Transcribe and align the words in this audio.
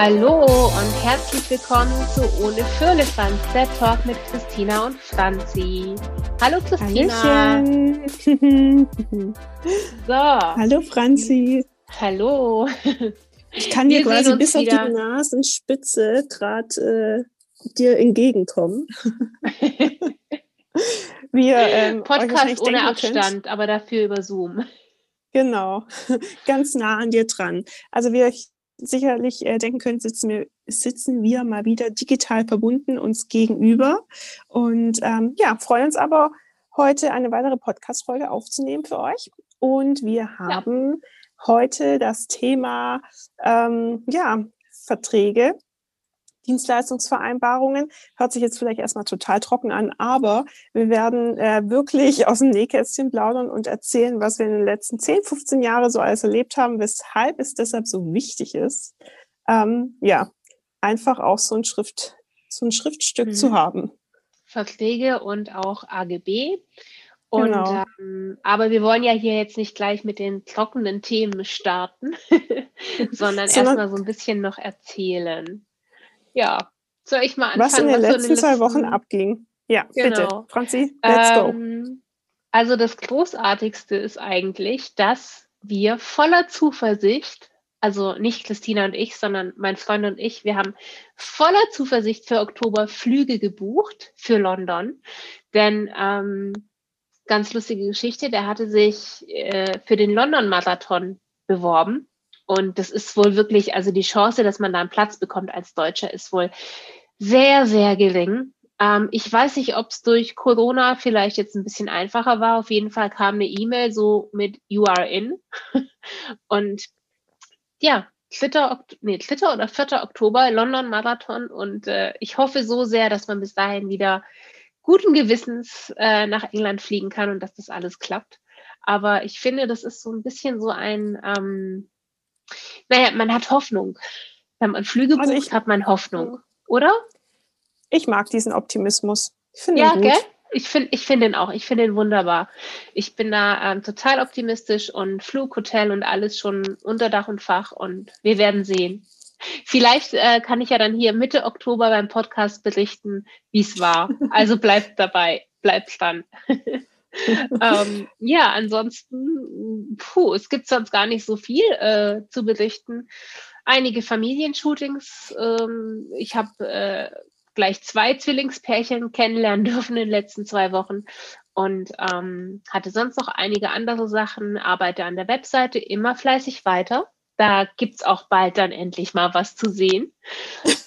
Hallo 0.00 0.66
und 0.66 0.92
herzlich 1.02 1.50
willkommen 1.50 1.90
zu 2.14 2.20
Ohne 2.40 2.64
Firlefanz, 2.78 3.34
der 3.52 3.66
Talk 3.80 4.06
mit 4.06 4.16
Christina 4.30 4.86
und 4.86 4.96
Franzi. 4.96 5.96
Hallo 6.40 6.58
Christina. 6.60 7.64
so. 10.06 10.12
Hallo 10.14 10.82
Franzi. 10.82 11.66
Hallo. 12.00 12.68
Ich 13.50 13.70
kann 13.70 13.88
dir 13.88 14.04
quasi 14.04 14.36
bis 14.36 14.54
wieder. 14.54 14.82
auf 14.82 14.86
die 14.86 14.92
Nasenspitze 14.94 16.28
gerade 16.30 17.24
äh, 17.64 17.70
dir 17.76 17.98
entgegenkommen. 17.98 18.86
Wir, 21.32 21.56
ähm, 21.56 22.04
Podcast 22.04 22.60
ohne 22.60 22.82
Abstand, 22.82 23.14
könnt. 23.16 23.48
aber 23.48 23.66
dafür 23.66 24.04
über 24.04 24.22
Zoom. 24.22 24.64
Genau, 25.32 25.82
ganz 26.46 26.76
nah 26.76 26.98
an 26.98 27.10
dir 27.10 27.26
dran. 27.26 27.64
Also 27.90 28.12
wir 28.12 28.32
sicherlich 28.78 29.44
äh, 29.44 29.58
denken 29.58 29.78
können, 29.78 30.00
sitzen 30.00 30.28
wir, 30.28 30.46
sitzen 30.66 31.22
wir 31.22 31.44
mal 31.44 31.64
wieder 31.64 31.90
digital 31.90 32.46
verbunden 32.46 32.98
uns 32.98 33.28
gegenüber. 33.28 34.06
Und 34.46 35.00
ähm, 35.02 35.34
ja, 35.38 35.56
freuen 35.58 35.86
uns 35.86 35.96
aber, 35.96 36.30
heute 36.76 37.12
eine 37.12 37.30
weitere 37.30 37.56
Podcast-Folge 37.56 38.30
aufzunehmen 38.30 38.84
für 38.84 39.00
euch. 39.00 39.30
Und 39.58 40.02
wir 40.02 40.38
haben 40.38 40.92
ja. 40.92 41.46
heute 41.46 41.98
das 41.98 42.28
Thema 42.28 43.02
ähm, 43.42 44.04
ja, 44.08 44.44
Verträge 44.70 45.58
Dienstleistungsvereinbarungen. 46.48 47.90
Hört 48.16 48.32
sich 48.32 48.42
jetzt 48.42 48.58
vielleicht 48.58 48.80
erstmal 48.80 49.04
total 49.04 49.40
trocken 49.40 49.70
an, 49.70 49.92
aber 49.98 50.46
wir 50.72 50.88
werden 50.88 51.38
äh, 51.38 51.62
wirklich 51.68 52.26
aus 52.26 52.40
dem 52.40 52.50
Nähkästchen 52.50 53.10
plaudern 53.10 53.50
und 53.50 53.66
erzählen, 53.66 54.18
was 54.20 54.38
wir 54.38 54.46
in 54.46 54.52
den 54.52 54.64
letzten 54.64 54.98
10, 54.98 55.22
15 55.22 55.62
Jahren 55.62 55.90
so 55.90 56.00
alles 56.00 56.24
erlebt 56.24 56.56
haben, 56.56 56.80
weshalb 56.80 57.38
es 57.38 57.54
deshalb 57.54 57.86
so 57.86 58.12
wichtig 58.12 58.54
ist, 58.54 58.96
ähm, 59.46 59.98
ja, 60.00 60.30
einfach 60.80 61.18
auch 61.18 61.38
so 61.38 61.54
ein 61.54 61.64
Schrift, 61.64 62.16
so 62.48 62.66
ein 62.66 62.72
Schriftstück 62.72 63.28
mhm. 63.28 63.34
zu 63.34 63.52
haben. 63.52 63.92
Verträge 64.44 65.22
und 65.22 65.54
auch 65.54 65.84
AGB. 65.86 66.58
Und, 67.30 67.52
genau. 67.52 67.84
ähm, 67.98 68.38
aber 68.42 68.70
wir 68.70 68.82
wollen 68.82 69.02
ja 69.02 69.12
hier 69.12 69.36
jetzt 69.36 69.58
nicht 69.58 69.74
gleich 69.74 70.02
mit 70.02 70.18
den 70.18 70.46
trockenen 70.46 71.02
Themen 71.02 71.44
starten, 71.44 72.14
sondern 73.12 73.48
erstmal 73.48 73.90
so 73.90 73.96
ein 73.96 74.04
bisschen 74.04 74.40
noch 74.40 74.56
erzählen. 74.56 75.66
Ja, 76.34 76.70
soll 77.04 77.20
ich 77.22 77.36
mal 77.36 77.52
anfangen? 77.52 77.60
Was 77.60 77.78
in 77.78 77.88
den 77.88 78.00
letzten, 78.00 78.22
in 78.22 78.28
den 78.28 78.36
zwei 78.36 78.58
Wochen 78.58 78.84
abging. 78.84 79.46
Ja, 79.68 79.86
genau. 79.94 80.08
bitte. 80.08 80.44
Franzi, 80.48 80.98
let's 81.02 81.30
ähm, 81.36 81.84
go. 81.84 82.02
Also 82.50 82.76
das 82.76 82.96
Großartigste 82.96 83.96
ist 83.96 84.18
eigentlich, 84.18 84.94
dass 84.94 85.48
wir 85.60 85.98
voller 85.98 86.48
Zuversicht, 86.48 87.50
also 87.80 88.14
nicht 88.14 88.44
Christina 88.44 88.86
und 88.86 88.94
ich, 88.94 89.16
sondern 89.16 89.52
mein 89.56 89.76
Freund 89.76 90.04
und 90.04 90.18
ich, 90.18 90.44
wir 90.44 90.56
haben 90.56 90.74
voller 91.14 91.62
Zuversicht 91.70 92.26
für 92.26 92.40
Oktober 92.40 92.88
Flüge 92.88 93.38
gebucht 93.38 94.12
für 94.16 94.38
London. 94.38 95.02
Denn 95.52 95.90
ähm, 95.96 96.52
ganz 97.26 97.52
lustige 97.52 97.86
Geschichte, 97.86 98.30
der 98.30 98.46
hatte 98.46 98.68
sich 98.68 99.24
äh, 99.28 99.78
für 99.84 99.96
den 99.96 100.12
London-Marathon 100.12 101.20
beworben 101.46 102.08
und 102.48 102.78
das 102.78 102.88
ist 102.90 103.14
wohl 103.14 103.36
wirklich, 103.36 103.74
also 103.74 103.92
die 103.92 104.00
Chance, 104.00 104.42
dass 104.42 104.58
man 104.58 104.72
da 104.72 104.80
einen 104.80 104.88
Platz 104.88 105.18
bekommt 105.18 105.52
als 105.52 105.74
Deutscher, 105.74 106.14
ist 106.14 106.32
wohl 106.32 106.50
sehr, 107.18 107.66
sehr 107.66 107.94
gering. 107.94 108.54
Ähm, 108.80 109.08
ich 109.10 109.30
weiß 109.30 109.56
nicht, 109.56 109.76
ob 109.76 109.90
es 109.90 110.00
durch 110.00 110.34
Corona 110.34 110.94
vielleicht 110.94 111.36
jetzt 111.36 111.54
ein 111.54 111.62
bisschen 111.62 111.90
einfacher 111.90 112.40
war. 112.40 112.58
Auf 112.58 112.70
jeden 112.70 112.90
Fall 112.90 113.10
kam 113.10 113.34
eine 113.34 113.44
E-Mail 113.44 113.92
so 113.92 114.30
mit 114.32 114.62
You 114.66 114.84
are 114.84 115.06
in. 115.06 115.34
und 116.48 116.86
ja, 117.80 118.08
Twitter, 118.30 118.82
nee, 119.02 119.18
Twitter 119.18 119.52
oder 119.52 119.68
4. 119.68 120.02
Oktober, 120.02 120.50
London 120.50 120.88
Marathon. 120.88 121.48
Und 121.48 121.86
äh, 121.86 122.14
ich 122.18 122.38
hoffe 122.38 122.64
so 122.64 122.84
sehr, 122.84 123.10
dass 123.10 123.28
man 123.28 123.40
bis 123.40 123.52
dahin 123.52 123.90
wieder 123.90 124.24
guten 124.80 125.12
Gewissens 125.12 125.92
äh, 125.98 126.26
nach 126.26 126.44
England 126.54 126.80
fliegen 126.80 127.10
kann 127.10 127.28
und 127.28 127.40
dass 127.40 127.52
das 127.52 127.68
alles 127.68 127.98
klappt. 127.98 128.40
Aber 128.80 129.24
ich 129.24 129.38
finde, 129.38 129.66
das 129.66 129.84
ist 129.84 130.00
so 130.00 130.10
ein 130.10 130.22
bisschen 130.22 130.62
so 130.62 130.70
ein, 130.70 131.20
ähm, 131.22 131.90
naja, 132.88 133.10
man 133.12 133.32
hat 133.32 133.50
Hoffnung. 133.50 133.98
Wenn 134.58 134.70
man 134.70 134.84
Flüge 134.84 135.14
also 135.14 135.22
bucht, 135.22 135.30
also 135.30 135.46
ich, 135.46 135.52
hat 135.52 135.66
man 135.66 135.86
Hoffnung, 135.86 136.40
oder? 136.66 136.92
Ich 137.90 138.06
mag 138.06 138.28
diesen 138.30 138.52
Optimismus. 138.52 139.32
Ich 139.52 139.62
finde 139.62 139.82
ja, 139.82 139.88
ihn 139.94 140.02
gut. 140.02 140.12
Gell? 140.12 140.20
Ich 140.50 140.68
finde 140.68 140.88
ich 140.92 141.06
find 141.06 141.22
den 141.22 141.34
auch. 141.34 141.50
Ich 141.50 141.66
finde 141.66 141.84
den 141.84 141.94
wunderbar. 141.94 142.48
Ich 142.94 143.16
bin 143.16 143.30
da 143.30 143.72
ähm, 143.72 143.82
total 143.82 144.20
optimistisch 144.20 144.92
und 144.92 145.22
Flug, 145.22 145.54
Hotel 145.56 145.90
und 145.90 146.02
alles 146.02 146.38
schon 146.38 146.78
unter 146.82 147.10
Dach 147.10 147.28
und 147.28 147.42
Fach 147.42 147.72
und 147.72 148.10
wir 148.22 148.38
werden 148.38 148.64
sehen. 148.64 149.06
Vielleicht 149.64 150.14
äh, 150.14 150.40
kann 150.40 150.60
ich 150.60 150.70
ja 150.70 150.78
dann 150.78 150.96
hier 150.96 151.12
Mitte 151.12 151.44
Oktober 151.44 151.90
beim 151.90 152.08
Podcast 152.08 152.64
berichten, 152.64 153.26
wie 153.52 153.60
es 153.60 153.78
war. 153.78 154.10
Also 154.30 154.58
bleibt 154.58 154.98
dabei, 154.98 155.46
bleibt 155.62 156.00
dran. 156.00 156.24
ähm, 157.60 158.08
ja, 158.18 158.52
ansonsten, 158.52 159.96
puh, 159.96 160.34
es 160.34 160.48
gibt 160.48 160.66
sonst 160.66 160.90
gar 160.90 161.06
nicht 161.06 161.24
so 161.24 161.36
viel 161.36 161.64
äh, 161.78 162.22
zu 162.30 162.44
berichten. 162.44 163.08
Einige 163.64 164.02
Familienshootings. 164.02 165.34
Ähm, 165.38 166.10
ich 166.16 166.36
habe 166.36 166.50
äh, 166.60 167.10
gleich 167.54 167.82
zwei 167.82 168.14
Zwillingspärchen 168.14 169.12
kennenlernen 169.12 169.64
dürfen 169.64 169.96
in 169.96 170.04
den 170.04 170.10
letzten 170.10 170.46
zwei 170.46 170.72
Wochen 170.72 171.04
und 171.54 171.90
ähm, 171.98 172.62
hatte 172.70 172.90
sonst 172.90 173.18
noch 173.18 173.26
einige 173.26 173.70
andere 173.70 174.08
Sachen, 174.08 174.56
arbeite 174.58 175.04
an 175.04 175.16
der 175.16 175.26
Webseite 175.26 175.80
immer 175.80 176.14
fleißig 176.14 176.64
weiter. 176.64 177.08
Da 177.36 177.66
gibt's 177.76 178.04
auch 178.04 178.28
bald 178.28 178.58
dann 178.58 178.70
endlich 178.70 179.12
mal 179.12 179.34
was 179.34 179.56
zu 179.56 179.70
sehen. 179.70 180.12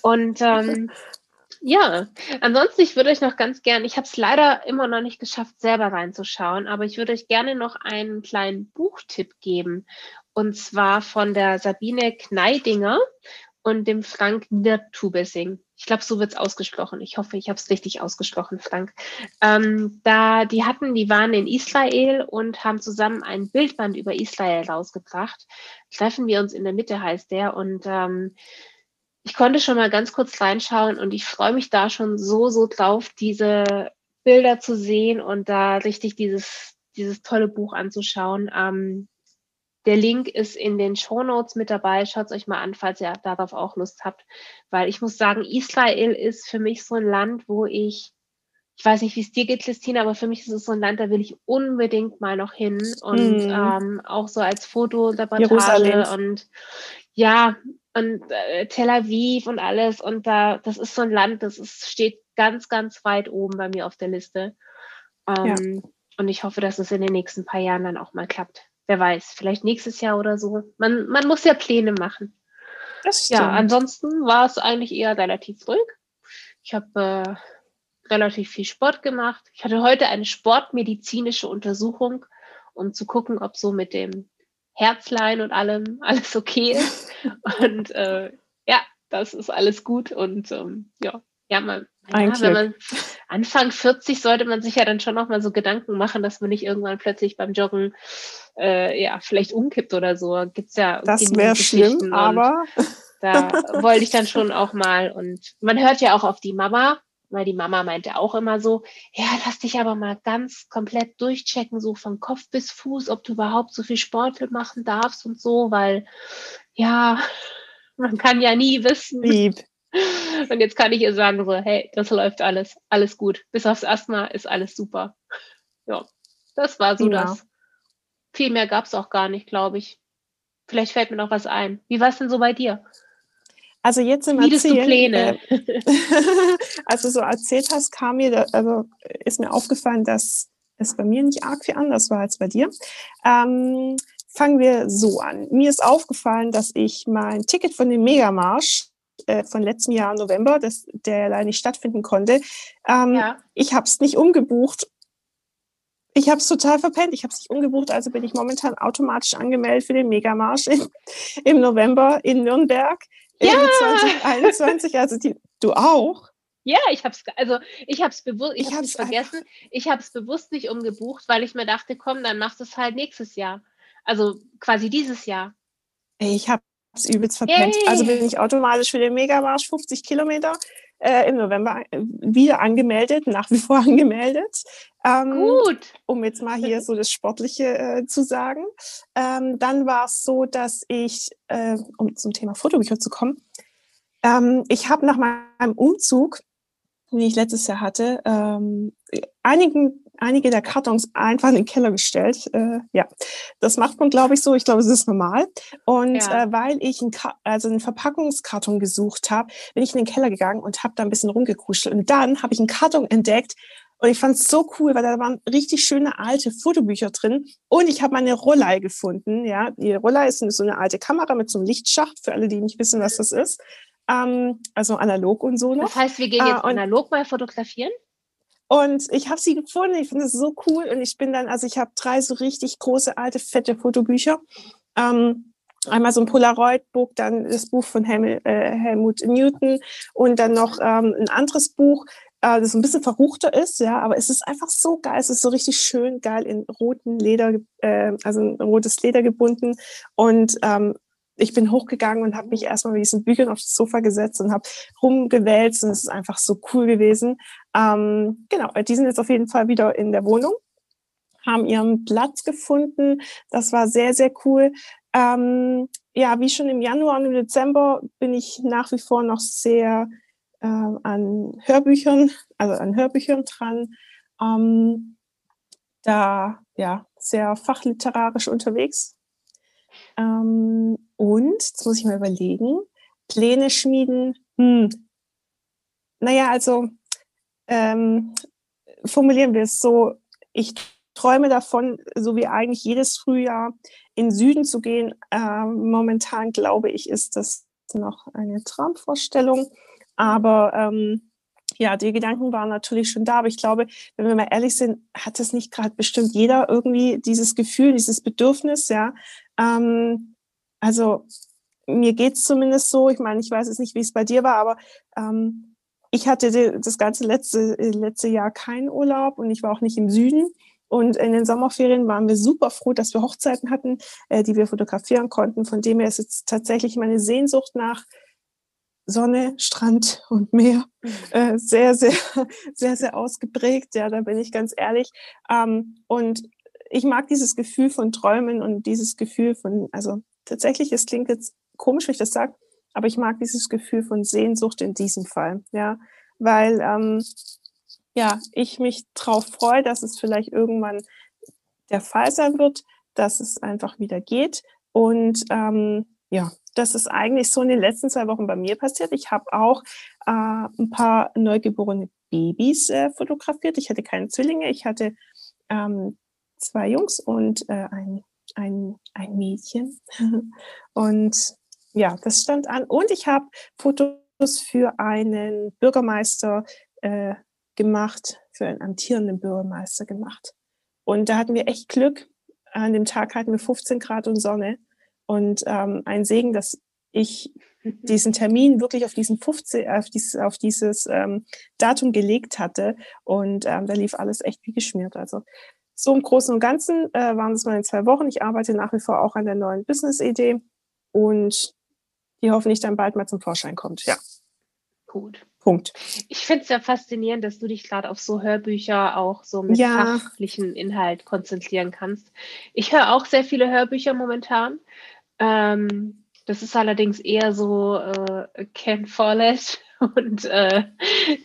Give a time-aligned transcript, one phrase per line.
[0.01, 0.89] Und ähm,
[1.61, 2.07] ja,
[2.41, 5.61] ansonsten, ich würde euch noch ganz gern, ich habe es leider immer noch nicht geschafft,
[5.61, 9.85] selber reinzuschauen, aber ich würde euch gerne noch einen kleinen Buchtipp geben.
[10.33, 12.99] Und zwar von der Sabine Kneidinger
[13.63, 15.59] und dem Frank Nirtubesing.
[15.75, 17.01] Ich glaube, so wird es ausgesprochen.
[17.01, 18.93] Ich hoffe, ich habe es richtig ausgesprochen, Frank.
[19.41, 24.63] Ähm, da, die hatten, die waren in Israel und haben zusammen ein Bildband über Israel
[24.65, 25.45] rausgebracht.
[25.93, 27.55] Treffen wir uns in der Mitte, heißt der.
[27.55, 28.35] Und ähm,
[29.23, 32.67] ich konnte schon mal ganz kurz reinschauen und ich freue mich da schon so, so
[32.67, 33.91] drauf, diese
[34.23, 38.49] Bilder zu sehen und da richtig dieses, dieses tolle Buch anzuschauen.
[38.53, 39.07] Ähm,
[39.85, 42.05] der Link ist in den Show Notes mit dabei.
[42.05, 44.25] Schaut es euch mal an, falls ihr darauf auch Lust habt.
[44.69, 48.11] Weil ich muss sagen, Israel ist für mich so ein Land, wo ich,
[48.77, 50.79] ich weiß nicht, wie es dir geht, Christine, aber für mich ist es so ein
[50.79, 52.77] Land, da will ich unbedingt mal noch hin.
[53.01, 53.49] Und mm.
[53.49, 56.47] ähm, auch so als Fotoreportage und
[57.13, 57.55] ja,
[57.93, 60.01] und äh, Tel Aviv und alles.
[60.01, 63.69] Und da, das ist so ein Land, das ist, steht ganz, ganz weit oben bei
[63.69, 64.55] mir auf der Liste.
[65.27, 65.89] Ähm, ja.
[66.17, 68.63] Und ich hoffe, dass es in den nächsten paar Jahren dann auch mal klappt.
[68.87, 70.63] Wer weiß, vielleicht nächstes Jahr oder so.
[70.77, 72.37] Man, man muss ja Pläne machen.
[73.03, 73.39] Das stimmt.
[73.39, 75.79] Ja, ansonsten war es eigentlich eher relativ ruhig.
[76.63, 79.49] Ich habe äh, relativ viel Sport gemacht.
[79.53, 82.25] Ich hatte heute eine sportmedizinische Untersuchung,
[82.73, 84.29] um zu gucken, ob so mit dem
[84.81, 87.11] Herzlein und allem alles okay ist.
[87.59, 88.31] und äh,
[88.67, 90.11] ja, das ist alles gut.
[90.11, 92.75] Und ähm, ja, ja, man, ja, wenn man
[93.27, 96.49] Anfang 40 sollte man sich ja dann schon noch mal so Gedanken machen, dass man
[96.49, 97.93] nicht irgendwann plötzlich beim Joggen
[98.57, 100.45] äh, ja vielleicht umkippt oder so.
[100.53, 102.63] Gibt's ja das wäre schlimm, aber
[103.21, 103.49] da
[103.81, 106.99] wollte ich dann schon auch mal und man hört ja auch auf die Mama
[107.31, 108.83] weil die Mama meinte auch immer so,
[109.13, 113.33] ja, lass dich aber mal ganz komplett durchchecken, so von Kopf bis Fuß, ob du
[113.33, 116.05] überhaupt so viel Sport machen darfst und so, weil
[116.73, 117.19] ja,
[118.01, 119.21] Man kann ja nie wissen.
[119.21, 119.63] Lieb.
[120.49, 123.43] Und jetzt kann ich ihr sagen, so, hey, das läuft alles, alles gut.
[123.51, 125.15] Bis aufs Asthma ist alles super.
[125.85, 126.05] Ja,
[126.55, 127.23] das war so ja.
[127.23, 127.45] das.
[128.33, 129.99] Viel mehr gab es auch gar nicht, glaube ich.
[130.67, 131.83] Vielleicht fällt mir noch was ein.
[131.89, 132.83] Wie war es denn so bei dir?
[133.83, 135.39] Also jetzt im Schmiedest Erzählen, du Pläne?
[135.49, 135.81] Äh,
[136.85, 138.85] als du so erzählt hast, kam mir, also
[139.25, 142.69] ist mir aufgefallen, dass es bei mir nicht arg viel anders war als bei dir.
[143.25, 143.97] Ähm,
[144.33, 145.47] fangen wir so an.
[145.51, 148.87] Mir ist aufgefallen, dass ich mein Ticket von dem Megamarsch
[149.27, 152.41] äh, von letztem Jahr November, das, der leider nicht stattfinden konnte,
[152.87, 153.37] ähm, ja.
[153.53, 154.87] ich habe es nicht umgebucht.
[156.13, 157.13] Ich habe es total verpennt.
[157.13, 160.87] Ich habe es nicht umgebucht, also bin ich momentan automatisch angemeldet für den Megamarsch in,
[161.45, 162.99] im November in Nürnberg.
[163.41, 163.67] Ja.
[163.79, 164.97] 2021.
[164.97, 166.29] Also die, du auch?
[166.63, 167.57] Ja, ich habe es also
[167.87, 169.43] ich habe es bewusst ich, ich habe es vergessen.
[169.71, 172.77] Ich habe es bewusst nicht umgebucht, weil ich mir dachte, komm, dann machst du es
[172.77, 173.63] halt nächstes Jahr.
[174.03, 175.53] Also quasi dieses Jahr.
[176.19, 176.61] Ich habe
[176.95, 177.75] es übelst verpennt.
[177.75, 177.87] Yay.
[177.87, 180.53] Also bin ich automatisch für den Megamarsch 50 Kilometer
[181.01, 184.63] äh, im November äh, wieder angemeldet, nach wie vor angemeldet.
[185.03, 185.93] Ähm, Gut.
[186.05, 188.63] Um jetzt mal hier so das Sportliche äh, zu sagen.
[189.15, 193.37] Ähm, dann war es so, dass ich, äh, um zum Thema Fotobücher zu kommen,
[194.23, 196.41] ähm, ich habe nach meinem Umzug,
[197.11, 198.93] den ich letztes Jahr hatte, ähm,
[199.43, 202.49] einigen einige der Kartons einfach in den Keller gestellt.
[202.53, 203.07] Äh, ja,
[203.59, 204.55] das macht man, glaube ich, so.
[204.55, 205.47] Ich glaube, es ist normal.
[205.85, 206.43] Und ja.
[206.43, 207.11] äh, weil ich einen,
[207.43, 211.09] also einen Verpackungskarton gesucht habe, bin ich in den Keller gegangen und habe da ein
[211.09, 211.93] bisschen rumgekuschelt.
[211.93, 213.55] Und dann habe ich einen Karton entdeckt,
[214.03, 217.45] und ich fand es so cool, weil da waren richtig schöne alte Fotobücher drin.
[217.69, 219.45] Und ich habe meine Rollei gefunden.
[219.45, 222.61] Ja, die Rollei ist so eine alte Kamera mit so einem Lichtschacht, für alle, die
[222.61, 223.61] nicht wissen, was das ist.
[224.09, 225.83] Ähm, also analog und so noch.
[225.83, 227.91] Das heißt, wir gehen jetzt äh, analog mal fotografieren?
[228.71, 230.85] Und ich habe sie gefunden, ich finde es so cool.
[230.85, 234.39] Und ich bin dann, also ich habe drei so richtig große, alte, fette Fotobücher.
[234.95, 235.51] Ähm,
[235.89, 239.79] einmal so ein Polaroid-Buch, dann das Buch von Helmut, äh, Helmut Newton
[240.13, 242.05] und dann noch ähm, ein anderes Buch,
[242.39, 245.19] äh, das ein bisschen verruchter ist, ja, aber es ist einfach so geil.
[245.19, 249.75] Es ist so richtig schön geil in roten Leder, äh, also ein rotes Leder gebunden
[250.15, 250.93] und ähm,
[251.41, 254.51] ich bin hochgegangen und habe mich erstmal mit diesen Büchern auf das Sofa gesetzt und
[254.51, 254.67] habe
[255.01, 257.37] rumgewälzt und es ist einfach so cool gewesen.
[257.75, 260.53] Ähm, genau, die sind jetzt auf jeden Fall wieder in der Wohnung,
[261.45, 263.21] haben ihren Platz gefunden.
[263.49, 264.71] Das war sehr, sehr cool.
[265.13, 269.39] Ähm, ja, wie schon im Januar und im Dezember bin ich nach wie vor noch
[269.39, 270.07] sehr
[270.59, 273.95] äh, an Hörbüchern, also an Hörbüchern dran.
[274.41, 275.17] Ähm,
[276.03, 279.15] da ja sehr fachliterarisch unterwegs.
[280.17, 282.79] Ähm, und, jetzt muss ich mal überlegen,
[283.27, 284.35] Pläne schmieden.
[284.57, 284.89] Hm.
[286.19, 286.89] Naja, also
[287.71, 288.33] ähm,
[289.05, 290.15] formulieren wir es so,
[290.51, 290.75] ich
[291.13, 293.73] träume davon, so wie eigentlich jedes Frühjahr
[294.13, 295.15] in Süden zu gehen.
[295.29, 299.71] Äh, momentan glaube ich, ist das noch eine Traumvorstellung.
[300.17, 301.31] Aber ähm,
[301.77, 303.39] ja, die Gedanken waren natürlich schon da.
[303.39, 307.19] Aber ich glaube, wenn wir mal ehrlich sind, hat es nicht gerade bestimmt jeder irgendwie
[307.19, 309.13] dieses Gefühl, dieses Bedürfnis, ja,
[309.57, 310.35] ähm,
[310.81, 311.25] also
[311.87, 313.09] mir geht's zumindest so.
[313.09, 314.77] Ich meine, ich weiß jetzt nicht, wie es bei dir war, aber
[315.15, 315.70] ähm,
[316.11, 320.09] ich hatte das ganze letzte, letzte Jahr keinen Urlaub und ich war auch nicht im
[320.09, 320.51] Süden.
[320.89, 324.67] Und in den Sommerferien waren wir super froh, dass wir Hochzeiten hatten, äh, die wir
[324.67, 325.63] fotografieren konnten.
[325.63, 328.03] Von dem her ist jetzt tatsächlich meine Sehnsucht nach
[329.05, 331.11] Sonne, Strand und Meer mhm.
[331.31, 332.13] äh, sehr, sehr,
[332.75, 333.95] sehr, sehr ausgeprägt.
[333.95, 335.09] Ja, da bin ich ganz ehrlich.
[335.49, 336.43] Ähm, und
[336.89, 341.55] ich mag dieses Gefühl von Träumen und dieses Gefühl von, also tatsächlich, es klingt jetzt
[341.77, 342.53] komisch, wenn ich das sage,
[342.93, 345.97] aber ich mag dieses Gefühl von Sehnsucht in diesem Fall, ja,
[346.39, 347.23] weil ähm,
[348.13, 351.01] ja, ich mich darauf freue, dass es vielleicht irgendwann
[351.89, 352.83] der Fall sein wird,
[353.13, 358.09] dass es einfach wieder geht und ähm, ja, das ist eigentlich so in den letzten
[358.09, 359.11] zwei Wochen bei mir passiert.
[359.11, 359.83] Ich habe auch
[360.25, 363.77] äh, ein paar neugeborene Babys äh, fotografiert.
[363.77, 365.13] Ich hatte keine Zwillinge, ich hatte
[365.69, 366.17] ähm,
[366.57, 368.23] zwei Jungs und äh, ein,
[368.55, 369.99] ein, ein Mädchen.
[370.93, 371.55] und
[371.93, 372.83] ja, das stand an.
[372.83, 373.45] Und ich habe
[373.77, 376.63] Fotos für einen Bürgermeister
[377.01, 377.35] äh,
[377.75, 380.53] gemacht, für einen amtierenden Bürgermeister gemacht.
[381.03, 382.27] Und da hatten wir echt Glück.
[382.71, 384.77] An dem Tag hatten wir 15 Grad und Sonne.
[385.25, 386.79] Und ähm, ein Segen, dass
[387.11, 391.45] ich diesen Termin wirklich auf diesen 15, auf dieses, auf dieses ähm,
[391.77, 392.95] Datum gelegt hatte.
[393.23, 395.15] Und ähm, da lief alles echt wie geschmiert.
[395.15, 395.41] Also
[395.95, 398.27] so im Großen und Ganzen äh, waren es meine zwei Wochen.
[398.27, 400.61] Ich arbeite nach wie vor auch an der neuen Business-Idee
[401.11, 401.73] und
[402.41, 404.05] die hoffentlich dann bald mal zum Vorschein kommt.
[404.05, 404.17] Ja.
[405.07, 405.45] Gut.
[405.59, 405.93] Punkt.
[406.27, 409.77] Ich finde es ja faszinierend, dass du dich gerade auf so Hörbücher auch so mit
[409.77, 410.17] ja.
[410.17, 412.31] fachlichen Inhalt konzentrieren kannst.
[412.73, 414.79] Ich höre auch sehr viele Hörbücher momentan.
[415.37, 419.79] Ähm, Das ist allerdings eher so äh, Ken Follett
[420.15, 420.85] und äh,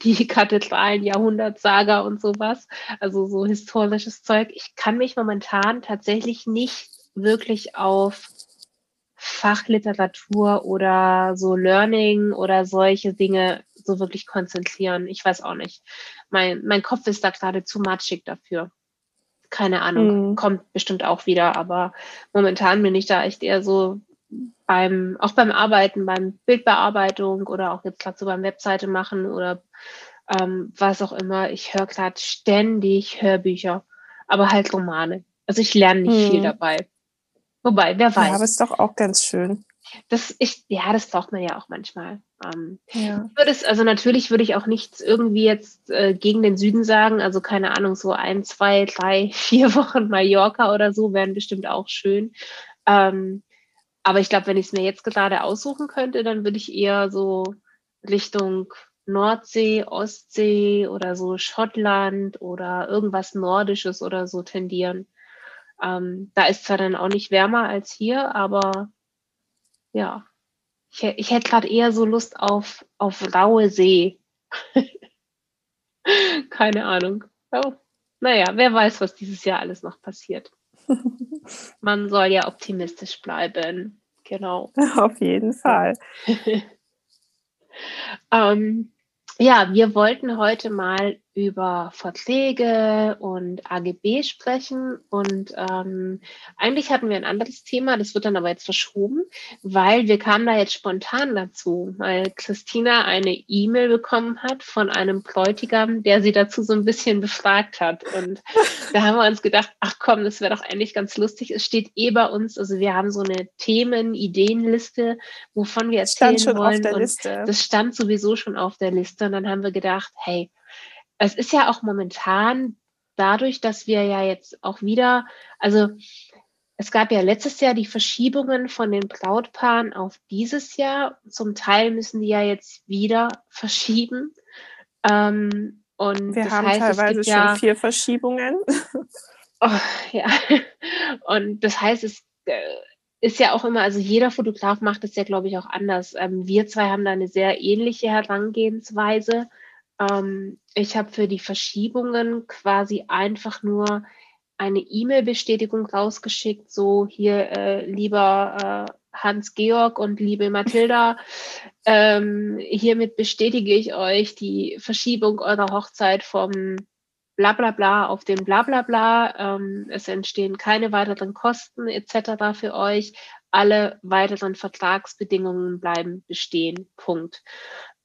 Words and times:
die 0.02 0.26
Kathedralen, 0.26 1.02
Jahrhundertsaga 1.02 2.00
und 2.00 2.20
sowas. 2.20 2.68
Also 3.00 3.26
so 3.26 3.44
historisches 3.44 4.22
Zeug. 4.22 4.48
Ich 4.54 4.74
kann 4.76 4.96
mich 4.96 5.16
momentan 5.16 5.82
tatsächlich 5.82 6.46
nicht 6.46 6.90
wirklich 7.14 7.76
auf 7.76 8.28
Fachliteratur 9.28 10.64
oder 10.64 11.36
so 11.36 11.56
Learning 11.56 12.32
oder 12.32 12.64
solche 12.64 13.12
Dinge 13.12 13.64
so 13.74 13.98
wirklich 13.98 14.26
konzentrieren. 14.26 15.08
Ich 15.08 15.24
weiß 15.24 15.42
auch 15.42 15.54
nicht. 15.54 15.82
Mein, 16.30 16.64
mein 16.64 16.82
Kopf 16.82 17.06
ist 17.08 17.24
da 17.24 17.30
gerade 17.30 17.64
zu 17.64 17.80
matschig 17.80 18.24
dafür. 18.24 18.70
Keine 19.50 19.82
Ahnung, 19.82 20.30
mhm. 20.30 20.36
kommt 20.36 20.72
bestimmt 20.72 21.04
auch 21.04 21.26
wieder, 21.26 21.56
aber 21.56 21.92
momentan 22.32 22.82
bin 22.82 22.94
ich 22.94 23.06
da 23.06 23.24
echt 23.24 23.42
eher 23.42 23.62
so 23.62 24.00
beim, 24.66 25.16
auch 25.18 25.32
beim 25.32 25.50
Arbeiten, 25.50 26.06
beim 26.06 26.38
Bildbearbeitung 26.46 27.46
oder 27.48 27.72
auch 27.72 27.84
jetzt 27.84 28.00
gerade 28.00 28.18
so 28.18 28.26
beim 28.26 28.42
Webseite 28.42 28.86
machen 28.86 29.26
oder 29.26 29.62
ähm, 30.40 30.72
was 30.76 31.02
auch 31.02 31.12
immer. 31.12 31.50
Ich 31.50 31.74
höre 31.74 31.86
gerade 31.86 32.18
ständig 32.18 33.22
Hörbücher, 33.22 33.84
aber 34.28 34.50
halt 34.50 34.72
Romane. 34.72 35.24
Also 35.46 35.62
ich 35.62 35.74
lerne 35.74 36.02
nicht 36.02 36.28
mhm. 36.28 36.30
viel 36.30 36.42
dabei. 36.42 36.88
Wobei, 37.66 37.98
wer 37.98 38.14
weiß. 38.14 38.28
Ja, 38.28 38.34
aber 38.36 38.44
ist 38.44 38.60
doch 38.60 38.78
auch 38.78 38.94
ganz 38.94 39.24
schön. 39.24 39.64
Das, 40.08 40.36
ich, 40.38 40.64
ja, 40.68 40.92
das 40.92 41.10
braucht 41.10 41.32
man 41.32 41.42
ja 41.42 41.58
auch 41.58 41.68
manchmal. 41.68 42.20
Ähm, 42.44 42.78
ja. 42.92 43.28
Würde 43.34 43.50
es, 43.50 43.64
also 43.64 43.82
natürlich 43.82 44.30
würde 44.30 44.44
ich 44.44 44.54
auch 44.54 44.68
nichts 44.68 45.00
irgendwie 45.00 45.42
jetzt 45.42 45.90
äh, 45.90 46.14
gegen 46.14 46.42
den 46.42 46.56
Süden 46.56 46.84
sagen. 46.84 47.20
Also 47.20 47.40
keine 47.40 47.76
Ahnung, 47.76 47.96
so 47.96 48.12
ein, 48.12 48.44
zwei, 48.44 48.84
drei, 48.84 49.30
vier 49.34 49.74
Wochen 49.74 50.06
Mallorca 50.06 50.72
oder 50.72 50.92
so 50.92 51.12
wären 51.12 51.34
bestimmt 51.34 51.66
auch 51.66 51.88
schön. 51.88 52.34
Ähm, 52.86 53.42
aber 54.04 54.20
ich 54.20 54.28
glaube, 54.28 54.46
wenn 54.46 54.56
ich 54.56 54.66
es 54.66 54.72
mir 54.72 54.84
jetzt 54.84 55.02
gerade 55.02 55.42
aussuchen 55.42 55.88
könnte, 55.88 56.22
dann 56.22 56.44
würde 56.44 56.58
ich 56.58 56.72
eher 56.72 57.10
so 57.10 57.42
Richtung 58.08 58.72
Nordsee, 59.06 59.82
Ostsee 59.82 60.86
oder 60.86 61.16
so 61.16 61.36
Schottland 61.36 62.40
oder 62.40 62.88
irgendwas 62.88 63.34
Nordisches 63.34 64.02
oder 64.02 64.28
so 64.28 64.42
tendieren. 64.42 65.08
Ähm, 65.82 66.32
da 66.34 66.46
ist 66.46 66.64
zwar 66.64 66.78
dann 66.78 66.96
auch 66.96 67.08
nicht 67.08 67.30
wärmer 67.30 67.68
als 67.68 67.92
hier, 67.92 68.34
aber 68.34 68.90
ja, 69.92 70.24
ich, 70.90 71.04
ich 71.04 71.30
hätte 71.30 71.48
gerade 71.48 71.68
eher 71.68 71.92
so 71.92 72.04
Lust 72.04 72.38
auf, 72.38 72.84
auf 72.98 73.22
raue 73.34 73.68
See. 73.68 74.20
Keine 76.50 76.84
Ahnung. 76.84 77.24
Oh, 77.50 77.72
naja, 78.20 78.46
wer 78.54 78.72
weiß, 78.72 79.00
was 79.00 79.14
dieses 79.14 79.44
Jahr 79.44 79.60
alles 79.60 79.82
noch 79.82 80.00
passiert. 80.00 80.50
Man 81.80 82.08
soll 82.08 82.26
ja 82.26 82.48
optimistisch 82.48 83.20
bleiben. 83.20 84.00
Genau. 84.24 84.72
Auf 84.96 85.20
jeden 85.20 85.52
Fall. 85.52 85.94
ähm, 88.32 88.92
ja, 89.38 89.72
wir 89.72 89.94
wollten 89.94 90.38
heute 90.38 90.70
mal 90.70 91.20
über 91.36 91.90
Verträge 91.92 93.18
und 93.20 93.70
AGB 93.70 94.22
sprechen. 94.22 94.98
Und 95.10 95.52
ähm, 95.54 96.20
eigentlich 96.56 96.90
hatten 96.90 97.10
wir 97.10 97.16
ein 97.16 97.24
anderes 97.24 97.62
Thema, 97.62 97.98
das 97.98 98.14
wird 98.14 98.24
dann 98.24 98.36
aber 98.36 98.48
jetzt 98.48 98.64
verschoben, 98.64 99.22
weil 99.62 100.08
wir 100.08 100.18
kamen 100.18 100.46
da 100.46 100.56
jetzt 100.56 100.72
spontan 100.72 101.34
dazu, 101.34 101.94
weil 101.98 102.32
Christina 102.34 103.04
eine 103.04 103.34
E-Mail 103.48 103.90
bekommen 103.90 104.42
hat 104.42 104.62
von 104.62 104.88
einem 104.88 105.22
Bräutigam, 105.22 106.02
der 106.02 106.22
sie 106.22 106.32
dazu 106.32 106.62
so 106.62 106.72
ein 106.72 106.86
bisschen 106.86 107.20
befragt 107.20 107.80
hat. 107.80 108.02
Und 108.14 108.40
da 108.94 109.02
haben 109.02 109.16
wir 109.16 109.28
uns 109.28 109.42
gedacht, 109.42 109.70
ach 109.80 109.98
komm, 109.98 110.24
das 110.24 110.40
wäre 110.40 110.54
doch 110.54 110.62
eigentlich 110.62 110.94
ganz 110.94 111.18
lustig. 111.18 111.50
Es 111.50 111.66
steht 111.66 111.90
eh 111.96 112.12
bei 112.12 112.26
uns, 112.26 112.56
also 112.56 112.78
wir 112.78 112.94
haben 112.94 113.10
so 113.10 113.20
eine 113.20 113.48
Themen, 113.58 114.14
Ideenliste, 114.14 115.18
wovon 115.52 115.90
wir 115.90 116.00
erzählen 116.00 116.38
stand 116.38 116.40
schon 116.40 116.56
wollen. 116.56 116.76
Auf 116.76 116.92
der 116.92 116.98
Liste. 116.98 117.44
Das 117.46 117.62
stand 117.62 117.94
sowieso 117.94 118.36
schon 118.36 118.56
auf 118.56 118.78
der 118.78 118.90
Liste. 118.90 119.26
Und 119.26 119.32
dann 119.32 119.46
haben 119.46 119.62
wir 119.62 119.72
gedacht, 119.72 120.12
hey, 120.16 120.50
es 121.18 121.34
ist 121.34 121.52
ja 121.52 121.70
auch 121.70 121.82
momentan 121.82 122.76
dadurch, 123.16 123.60
dass 123.60 123.86
wir 123.86 124.02
ja 124.04 124.22
jetzt 124.22 124.62
auch 124.62 124.82
wieder, 124.82 125.26
also 125.58 125.88
es 126.76 126.90
gab 126.90 127.10
ja 127.10 127.20
letztes 127.22 127.60
Jahr 127.60 127.74
die 127.74 127.86
Verschiebungen 127.86 128.68
von 128.68 128.92
den 128.92 129.08
Brautpaaren 129.08 129.94
auf 129.94 130.18
dieses 130.30 130.76
Jahr. 130.76 131.18
Zum 131.28 131.54
Teil 131.54 131.90
müssen 131.90 132.20
die 132.20 132.28
ja 132.28 132.42
jetzt 132.42 132.86
wieder 132.86 133.28
verschieben. 133.48 134.34
Ähm, 135.08 135.84
und 135.96 136.34
wir 136.34 136.50
haben 136.50 136.66
heißt, 136.66 136.80
teilweise 136.80 137.24
schon 137.24 137.32
ja, 137.32 137.54
vier 137.56 137.76
Verschiebungen. 137.76 138.56
Oh, 139.58 139.70
ja. 140.12 140.26
Und 141.26 141.64
das 141.64 141.80
heißt, 141.80 142.04
es 142.04 142.22
äh, 142.44 142.60
ist 143.22 143.38
ja 143.38 143.54
auch 143.54 143.64
immer, 143.64 143.80
also 143.80 143.98
jeder 143.98 144.30
Fotograf 144.30 144.82
macht 144.82 145.02
es 145.02 145.14
ja, 145.14 145.24
glaube 145.24 145.48
ich, 145.48 145.56
auch 145.56 145.64
anders. 145.64 146.14
Ähm, 146.14 146.46
wir 146.46 146.66
zwei 146.66 146.90
haben 146.90 147.06
da 147.06 147.12
eine 147.12 147.26
sehr 147.26 147.58
ähnliche 147.62 148.10
Herangehensweise. 148.10 149.48
Ähm, 149.98 150.58
ich 150.74 150.96
habe 150.96 151.10
für 151.10 151.28
die 151.28 151.38
Verschiebungen 151.38 152.46
quasi 152.46 153.04
einfach 153.08 153.62
nur 153.62 154.04
eine 154.58 154.80
E-Mail-Bestätigung 154.80 155.86
rausgeschickt, 155.86 156.70
so 156.70 157.06
hier, 157.08 157.50
äh, 157.50 157.86
lieber 157.86 158.88
äh, 158.88 158.92
Hans-Georg 159.12 159.98
und 159.98 160.20
liebe 160.20 160.50
Mathilda, 160.50 161.18
ähm, 161.86 162.58
hiermit 162.58 163.16
bestätige 163.16 163.74
ich 163.74 163.94
euch 163.94 164.34
die 164.34 164.78
Verschiebung 164.80 165.40
eurer 165.40 165.72
Hochzeit 165.72 166.22
vom 166.22 166.76
Blablabla 167.36 167.70
bla 167.70 168.04
bla 168.04 168.06
auf 168.06 168.24
den 168.24 168.44
Blablabla. 168.44 168.82
Bla 168.82 169.32
bla. 169.32 169.56
Ähm, 169.56 169.86
es 169.90 170.08
entstehen 170.08 170.56
keine 170.56 170.90
weiteren 170.90 171.34
Kosten 171.34 171.86
etc. 171.86 172.58
für 172.58 172.74
euch. 172.74 173.12
Alle 173.50 174.00
weiteren 174.02 174.54
Vertragsbedingungen 174.54 175.78
bleiben 175.78 176.24
bestehen. 176.26 176.88
Punkt. 176.96 177.42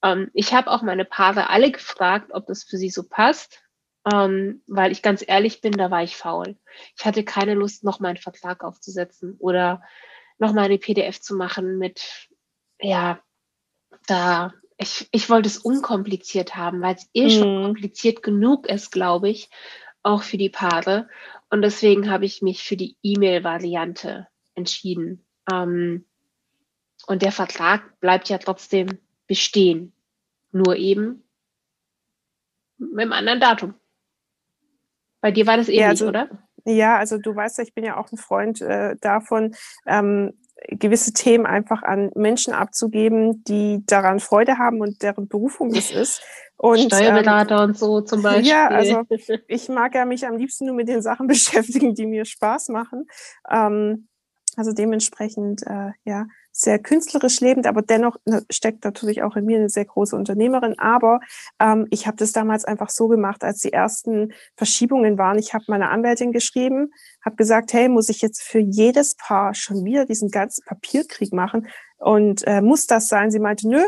Ähm, 0.02 0.30
ich 0.34 0.52
habe 0.52 0.70
auch 0.70 0.82
meine 0.82 1.04
Paare 1.04 1.50
alle 1.50 1.70
gefragt, 1.70 2.30
ob 2.32 2.46
das 2.46 2.64
für 2.64 2.76
sie 2.76 2.90
so 2.90 3.04
passt, 3.08 3.62
ähm, 4.12 4.62
weil 4.66 4.92
ich 4.92 5.02
ganz 5.02 5.24
ehrlich 5.26 5.60
bin, 5.60 5.72
da 5.72 5.90
war 5.90 6.02
ich 6.02 6.16
faul. 6.16 6.56
Ich 6.96 7.04
hatte 7.04 7.24
keine 7.24 7.54
Lust, 7.54 7.84
noch 7.84 8.00
meinen 8.00 8.16
Vertrag 8.16 8.64
aufzusetzen 8.64 9.36
oder 9.38 9.82
noch 10.38 10.52
mal 10.52 10.64
eine 10.64 10.78
PDF 10.78 11.20
zu 11.20 11.36
machen 11.36 11.78
mit, 11.78 12.28
ja, 12.80 13.20
da, 14.06 14.52
ich, 14.76 15.08
ich 15.12 15.30
wollte 15.30 15.46
es 15.48 15.58
unkompliziert 15.58 16.56
haben, 16.56 16.80
weil 16.80 16.96
es 16.96 17.08
eh 17.14 17.30
schon 17.30 17.58
mhm. 17.58 17.64
kompliziert 17.64 18.22
genug 18.22 18.66
ist, 18.66 18.90
glaube 18.90 19.28
ich, 19.28 19.50
auch 20.02 20.22
für 20.22 20.38
die 20.38 20.50
Paare. 20.50 21.08
Und 21.50 21.62
deswegen 21.62 22.10
habe 22.10 22.24
ich 22.24 22.42
mich 22.42 22.64
für 22.64 22.76
die 22.76 22.96
E-Mail-Variante 23.02 24.26
entschieden. 24.54 25.24
Ähm, 25.52 26.06
und 27.06 27.22
der 27.22 27.32
Vertrag 27.32 28.00
bleibt 28.00 28.28
ja 28.28 28.38
trotzdem 28.38 28.98
bestehen. 29.32 29.94
Nur 30.50 30.76
eben 30.76 31.24
mit 32.76 33.00
einem 33.00 33.12
anderen 33.12 33.40
Datum. 33.40 33.74
Bei 35.22 35.30
dir 35.30 35.46
war 35.46 35.56
das 35.56 35.68
ähnlich, 35.68 35.80
ja, 35.80 35.88
also, 35.88 36.08
oder? 36.08 36.28
Ja, 36.66 36.98
also 36.98 37.16
du 37.16 37.34
weißt 37.34 37.56
ja, 37.56 37.64
ich 37.64 37.72
bin 37.72 37.82
ja 37.82 37.96
auch 37.96 38.12
ein 38.12 38.18
Freund 38.18 38.60
äh, 38.60 38.94
davon, 39.00 39.54
ähm, 39.86 40.34
gewisse 40.68 41.14
Themen 41.14 41.46
einfach 41.46 41.82
an 41.82 42.10
Menschen 42.14 42.52
abzugeben, 42.52 43.42
die 43.44 43.82
daran 43.86 44.20
Freude 44.20 44.58
haben 44.58 44.82
und 44.82 45.02
deren 45.02 45.28
Berufung 45.28 45.74
es 45.74 45.90
ist. 45.90 46.22
Und, 46.58 46.92
Steuerberater 46.92 47.56
ähm, 47.56 47.70
und 47.70 47.78
so 47.78 48.02
zum 48.02 48.20
Beispiel. 48.22 48.48
Ja, 48.48 48.68
also 48.68 49.04
ich 49.48 49.70
mag 49.70 49.94
ja 49.94 50.04
mich 50.04 50.26
am 50.26 50.36
liebsten 50.36 50.66
nur 50.66 50.74
mit 50.74 50.88
den 50.88 51.00
Sachen 51.00 51.26
beschäftigen, 51.26 51.94
die 51.94 52.04
mir 52.04 52.26
Spaß 52.26 52.68
machen. 52.68 53.06
Ähm, 53.50 54.08
also 54.56 54.74
dementsprechend, 54.74 55.62
äh, 55.66 55.92
ja, 56.04 56.26
sehr 56.52 56.78
künstlerisch 56.78 57.40
lebend, 57.40 57.66
aber 57.66 57.80
dennoch 57.80 58.16
ne, 58.26 58.44
steckt 58.50 58.84
natürlich 58.84 59.22
auch 59.22 59.36
in 59.36 59.46
mir 59.46 59.56
eine 59.56 59.70
sehr 59.70 59.86
große 59.86 60.14
Unternehmerin. 60.14 60.78
Aber 60.78 61.20
ähm, 61.58 61.86
ich 61.90 62.06
habe 62.06 62.18
das 62.18 62.32
damals 62.32 62.64
einfach 62.64 62.90
so 62.90 63.08
gemacht, 63.08 63.42
als 63.42 63.60
die 63.60 63.72
ersten 63.72 64.32
Verschiebungen 64.56 65.16
waren. 65.16 65.38
Ich 65.38 65.54
habe 65.54 65.64
meine 65.68 65.88
Anwältin 65.88 66.30
geschrieben, 66.30 66.90
habe 67.24 67.36
gesagt, 67.36 67.72
hey, 67.72 67.88
muss 67.88 68.10
ich 68.10 68.20
jetzt 68.20 68.42
für 68.42 68.58
jedes 68.58 69.14
Paar 69.16 69.54
schon 69.54 69.84
wieder 69.84 70.04
diesen 70.04 70.30
ganzen 70.30 70.62
Papierkrieg 70.64 71.32
machen? 71.32 71.68
Und 71.96 72.46
äh, 72.46 72.60
muss 72.60 72.86
das 72.86 73.08
sein? 73.08 73.30
Sie 73.30 73.38
meinte, 73.38 73.68
nö, 73.68 73.82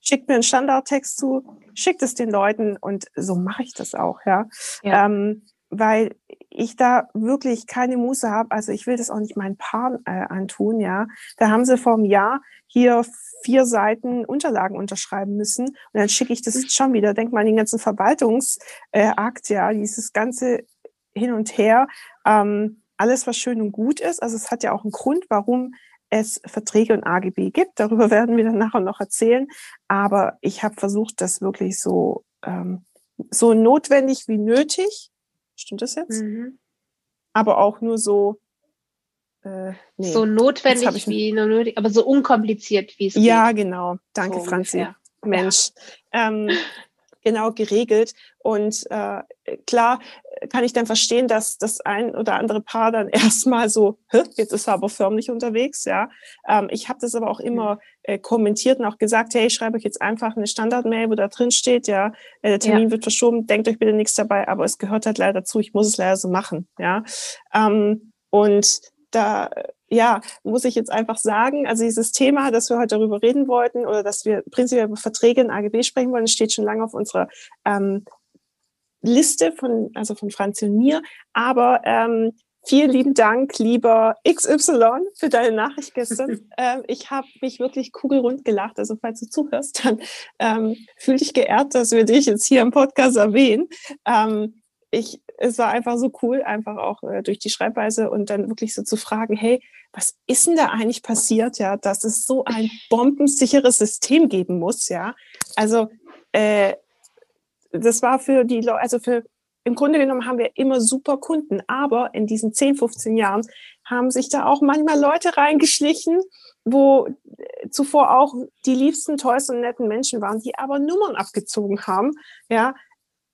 schickt 0.00 0.28
mir 0.28 0.34
einen 0.34 0.42
Standardtext 0.42 1.18
zu, 1.18 1.60
schickt 1.74 2.02
es 2.02 2.14
den 2.14 2.30
Leuten 2.30 2.76
und 2.78 3.06
so 3.16 3.36
mache 3.36 3.62
ich 3.62 3.74
das 3.74 3.94
auch, 3.94 4.20
ja. 4.24 4.46
ja. 4.82 5.06
Ähm, 5.06 5.44
weil 5.70 6.16
ich 6.58 6.74
da 6.74 7.08
wirklich 7.14 7.66
keine 7.66 7.96
Muße 7.96 8.30
habe. 8.30 8.50
Also 8.50 8.72
ich 8.72 8.86
will 8.86 8.96
das 8.96 9.10
auch 9.10 9.20
nicht 9.20 9.36
meinen 9.36 9.56
Paaren 9.56 10.00
äh, 10.04 10.26
antun, 10.28 10.80
ja. 10.80 11.06
Da 11.36 11.50
haben 11.50 11.64
sie 11.64 11.78
vor 11.78 11.94
einem 11.94 12.04
Jahr 12.04 12.40
hier 12.66 13.04
vier 13.42 13.64
Seiten 13.64 14.24
Unterlagen 14.24 14.76
unterschreiben 14.76 15.36
müssen 15.36 15.66
und 15.66 15.76
dann 15.92 16.08
schicke 16.08 16.32
ich 16.32 16.42
das 16.42 16.56
mhm. 16.56 16.68
schon 16.68 16.92
wieder. 16.92 17.14
Denk 17.14 17.32
mal 17.32 17.40
an 17.40 17.46
den 17.46 17.56
ganzen 17.56 17.78
Verwaltungsakt, 17.78 19.50
äh, 19.50 19.54
ja, 19.54 19.72
dieses 19.72 20.12
ganze 20.12 20.64
hin 21.14 21.32
und 21.32 21.56
her. 21.56 21.86
Ähm, 22.26 22.82
alles, 22.96 23.28
was 23.28 23.36
schön 23.36 23.62
und 23.62 23.70
gut 23.70 24.00
ist. 24.00 24.20
Also 24.20 24.34
es 24.34 24.50
hat 24.50 24.64
ja 24.64 24.72
auch 24.72 24.82
einen 24.82 24.90
Grund, 24.90 25.26
warum 25.28 25.74
es 26.10 26.40
Verträge 26.44 26.92
und 26.92 27.04
AGB 27.04 27.50
gibt. 27.50 27.78
Darüber 27.78 28.10
werden 28.10 28.36
wir 28.36 28.44
dann 28.44 28.58
nachher 28.58 28.80
noch 28.80 28.98
erzählen. 28.98 29.46
Aber 29.86 30.38
ich 30.40 30.64
habe 30.64 30.74
versucht, 30.74 31.20
das 31.20 31.40
wirklich 31.40 31.78
so, 31.78 32.24
ähm, 32.44 32.84
so 33.30 33.54
notwendig 33.54 34.26
wie 34.26 34.38
nötig 34.38 35.12
Stimmt 35.58 35.82
das 35.82 35.96
jetzt? 35.96 36.22
Mhm. 36.22 36.58
Aber 37.32 37.58
auch 37.58 37.80
nur 37.80 37.98
so 37.98 38.40
äh, 39.42 39.72
nee, 39.96 40.12
so 40.12 40.24
notwendig 40.24 41.06
wie 41.08 41.32
nur 41.32 41.46
nötig, 41.46 41.76
aber 41.76 41.90
so 41.90 42.04
unkompliziert 42.06 42.98
wie 42.98 43.06
es 43.08 43.14
ja, 43.14 43.20
geht. 43.20 43.26
Ja, 43.26 43.52
genau. 43.52 43.96
Danke, 44.12 44.38
so 44.38 44.44
Franzi. 44.44 44.86
Mensch. 45.22 45.70
Ähm, 46.12 46.50
genau 47.22 47.52
geregelt. 47.52 48.12
Und 48.38 48.84
äh, 48.90 49.22
klar 49.66 50.00
kann 50.50 50.64
ich 50.64 50.72
dann 50.72 50.86
verstehen, 50.86 51.28
dass 51.28 51.58
das 51.58 51.80
ein 51.80 52.14
oder 52.14 52.34
andere 52.34 52.60
Paar 52.60 52.92
dann 52.92 53.08
erstmal 53.12 53.68
so, 53.68 53.98
jetzt 54.36 54.52
ist 54.52 54.68
er 54.68 54.74
aber 54.74 54.88
förmlich 54.88 55.30
unterwegs, 55.30 55.84
ja. 55.84 56.08
Ähm, 56.48 56.68
ich 56.70 56.88
habe 56.88 56.98
das 57.00 57.14
aber 57.14 57.30
auch 57.30 57.40
immer 57.40 57.78
äh, 58.02 58.18
kommentiert 58.18 58.78
und 58.78 58.86
auch 58.86 58.98
gesagt, 58.98 59.34
hey, 59.34 59.46
ich 59.46 59.54
schreibe 59.54 59.76
euch 59.76 59.84
jetzt 59.84 60.00
einfach 60.00 60.36
eine 60.36 60.46
Standard-Mail, 60.46 61.10
wo 61.10 61.14
da 61.14 61.28
drin 61.28 61.50
steht, 61.50 61.88
ja, 61.88 62.12
äh, 62.42 62.50
der 62.50 62.58
Termin 62.58 62.84
ja. 62.84 62.90
wird 62.92 63.04
verschoben, 63.04 63.46
denkt 63.46 63.68
euch 63.68 63.78
bitte 63.78 63.92
nichts 63.92 64.14
dabei, 64.14 64.48
aber 64.48 64.64
es 64.64 64.78
gehört 64.78 65.06
halt 65.06 65.18
leider 65.18 65.40
dazu, 65.40 65.60
ich 65.60 65.74
muss 65.74 65.86
es 65.86 65.96
leider 65.96 66.16
so 66.16 66.28
machen, 66.28 66.68
ja. 66.78 67.02
Ähm, 67.52 68.12
und 68.30 68.80
da 69.10 69.50
ja, 69.90 70.20
muss 70.42 70.64
ich 70.64 70.74
jetzt 70.74 70.92
einfach 70.92 71.16
sagen, 71.16 71.66
also 71.66 71.84
dieses 71.84 72.12
Thema, 72.12 72.50
dass 72.50 72.70
wir 72.70 72.78
heute 72.78 72.96
darüber 72.96 73.22
reden 73.22 73.48
wollten 73.48 73.86
oder 73.86 74.02
dass 74.02 74.24
wir 74.24 74.42
prinzipiell 74.50 74.86
über 74.86 74.96
Verträge 74.96 75.40
in 75.40 75.50
AGB 75.50 75.82
sprechen 75.82 76.12
wollen, 76.12 76.26
steht 76.26 76.52
schon 76.52 76.64
lange 76.64 76.84
auf 76.84 76.94
unserer 76.94 77.28
ähm, 77.64 78.04
Liste 79.00 79.52
von, 79.52 79.90
also 79.94 80.14
von 80.14 80.30
Franzi 80.30 80.66
und 80.66 80.76
mir. 80.76 81.02
Aber 81.32 81.80
ähm, 81.84 82.32
vielen 82.66 82.90
lieben 82.90 83.14
Dank, 83.14 83.58
lieber 83.58 84.16
XY, 84.28 85.00
für 85.14 85.28
deine 85.28 85.54
Nachricht 85.54 85.94
gestern. 85.94 86.40
ähm, 86.58 86.82
ich 86.86 87.10
habe 87.10 87.26
mich 87.40 87.60
wirklich 87.60 87.92
kugelrund 87.92 88.44
gelacht. 88.44 88.78
Also 88.78 88.96
falls 89.00 89.20
du 89.20 89.26
zuhörst, 89.26 89.84
dann 89.84 90.00
ähm, 90.38 90.76
fühl 90.96 91.16
dich 91.16 91.32
geehrt, 91.32 91.74
dass 91.74 91.92
wir 91.92 92.04
dich 92.04 92.26
jetzt 92.26 92.44
hier 92.44 92.60
im 92.60 92.70
Podcast 92.70 93.16
erwähnen. 93.16 93.68
Ähm, 94.06 94.62
ich, 94.90 95.20
es 95.38 95.58
war 95.58 95.68
einfach 95.68 95.96
so 95.98 96.10
cool, 96.22 96.42
einfach 96.42 96.76
auch 96.76 97.02
äh, 97.02 97.22
durch 97.22 97.38
die 97.38 97.50
Schreibweise 97.50 98.10
und 98.10 98.30
dann 98.30 98.48
wirklich 98.48 98.74
so 98.74 98.82
zu 98.82 98.96
fragen, 98.96 99.36
hey, 99.36 99.62
was 99.92 100.16
ist 100.26 100.46
denn 100.46 100.56
da 100.56 100.66
eigentlich 100.66 101.02
passiert, 101.02 101.58
ja, 101.58 101.76
dass 101.76 102.04
es 102.04 102.24
so 102.24 102.44
ein 102.44 102.70
bombensicheres 102.90 103.78
System 103.78 104.28
geben 104.28 104.58
muss, 104.58 104.88
ja? 104.88 105.14
Also 105.56 105.88
äh, 106.32 106.74
das 107.72 108.02
war 108.02 108.18
für 108.18 108.44
die 108.44 108.60
Leute, 108.60 108.80
also 108.80 108.98
für 108.98 109.24
im 109.64 109.74
Grunde 109.74 109.98
genommen 109.98 110.24
haben 110.24 110.38
wir 110.38 110.56
immer 110.56 110.80
super 110.80 111.18
Kunden, 111.18 111.60
aber 111.66 112.14
in 112.14 112.26
diesen 112.26 112.54
10, 112.54 112.76
15 112.76 113.16
Jahren 113.16 113.46
haben 113.84 114.10
sich 114.10 114.30
da 114.30 114.46
auch 114.46 114.62
manchmal 114.62 114.98
Leute 114.98 115.36
reingeschlichen, 115.36 116.22
wo 116.64 117.08
zuvor 117.70 118.16
auch 118.16 118.34
die 118.64 118.74
liebsten, 118.74 119.18
tollsten 119.18 119.56
und 119.56 119.60
netten 119.60 119.86
Menschen 119.86 120.20
waren, 120.20 120.40
die 120.40 120.56
aber 120.56 120.78
Nummern 120.78 121.16
abgezogen 121.16 121.82
haben, 121.82 122.12
ja, 122.48 122.74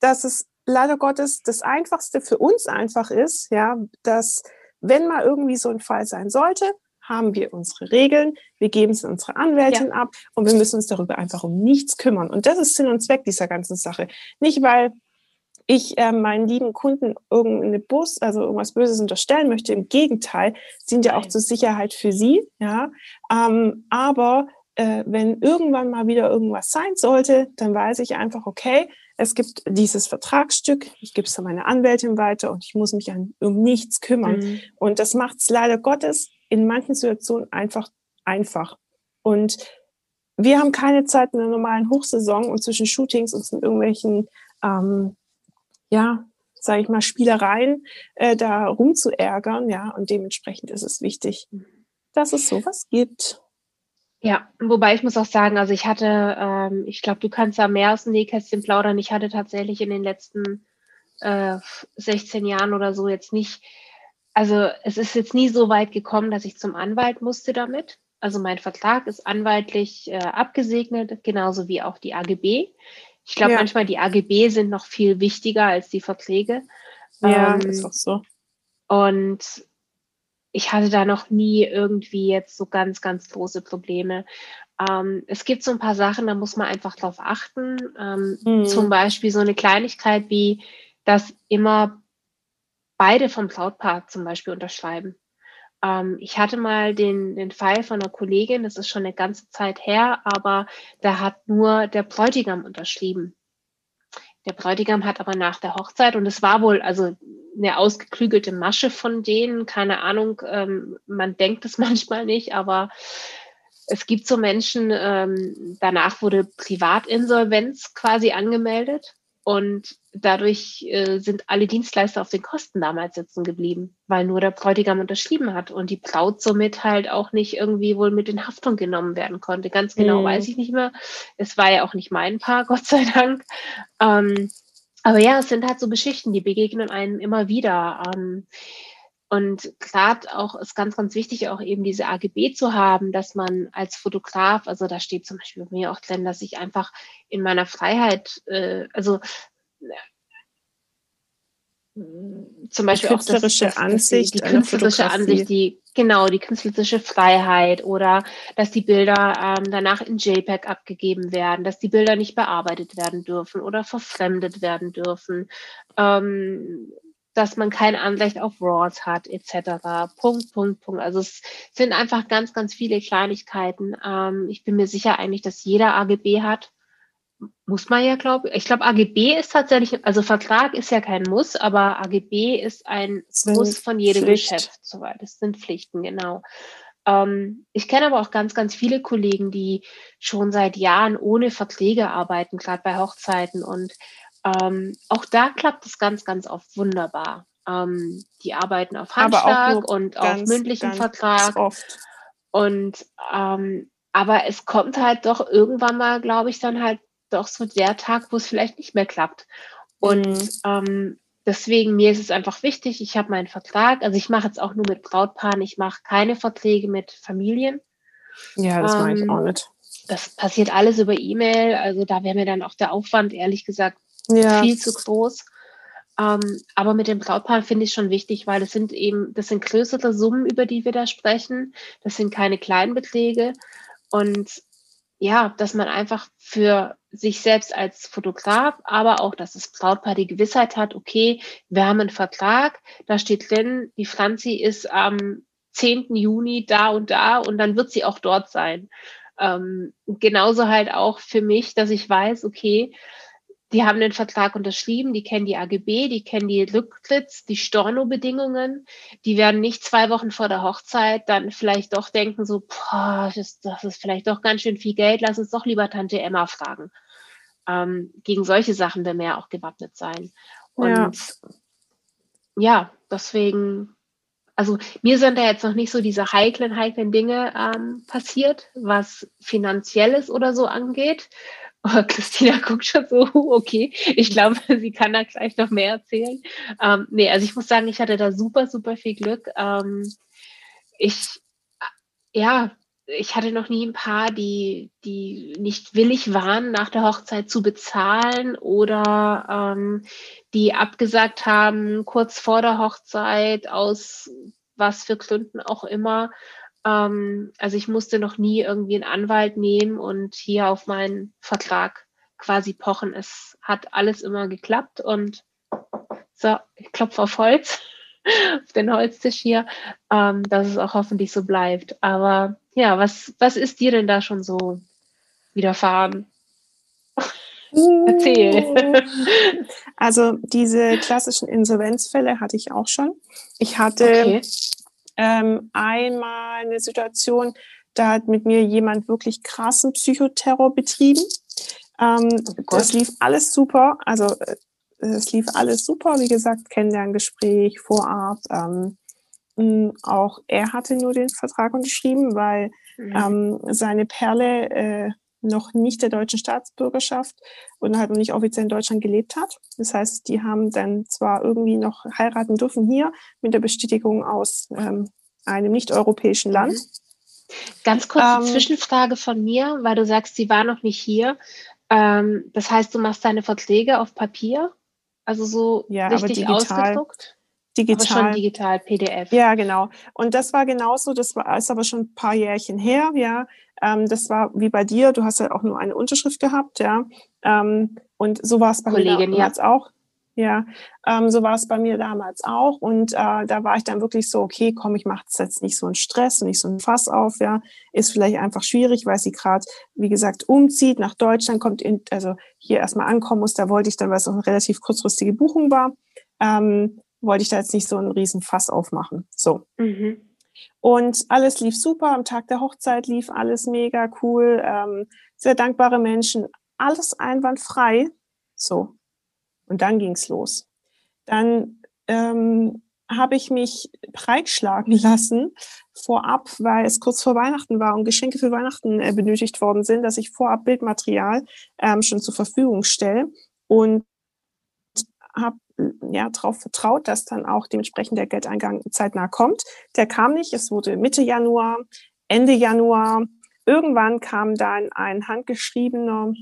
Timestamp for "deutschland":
358.70-359.02, 401.14-401.60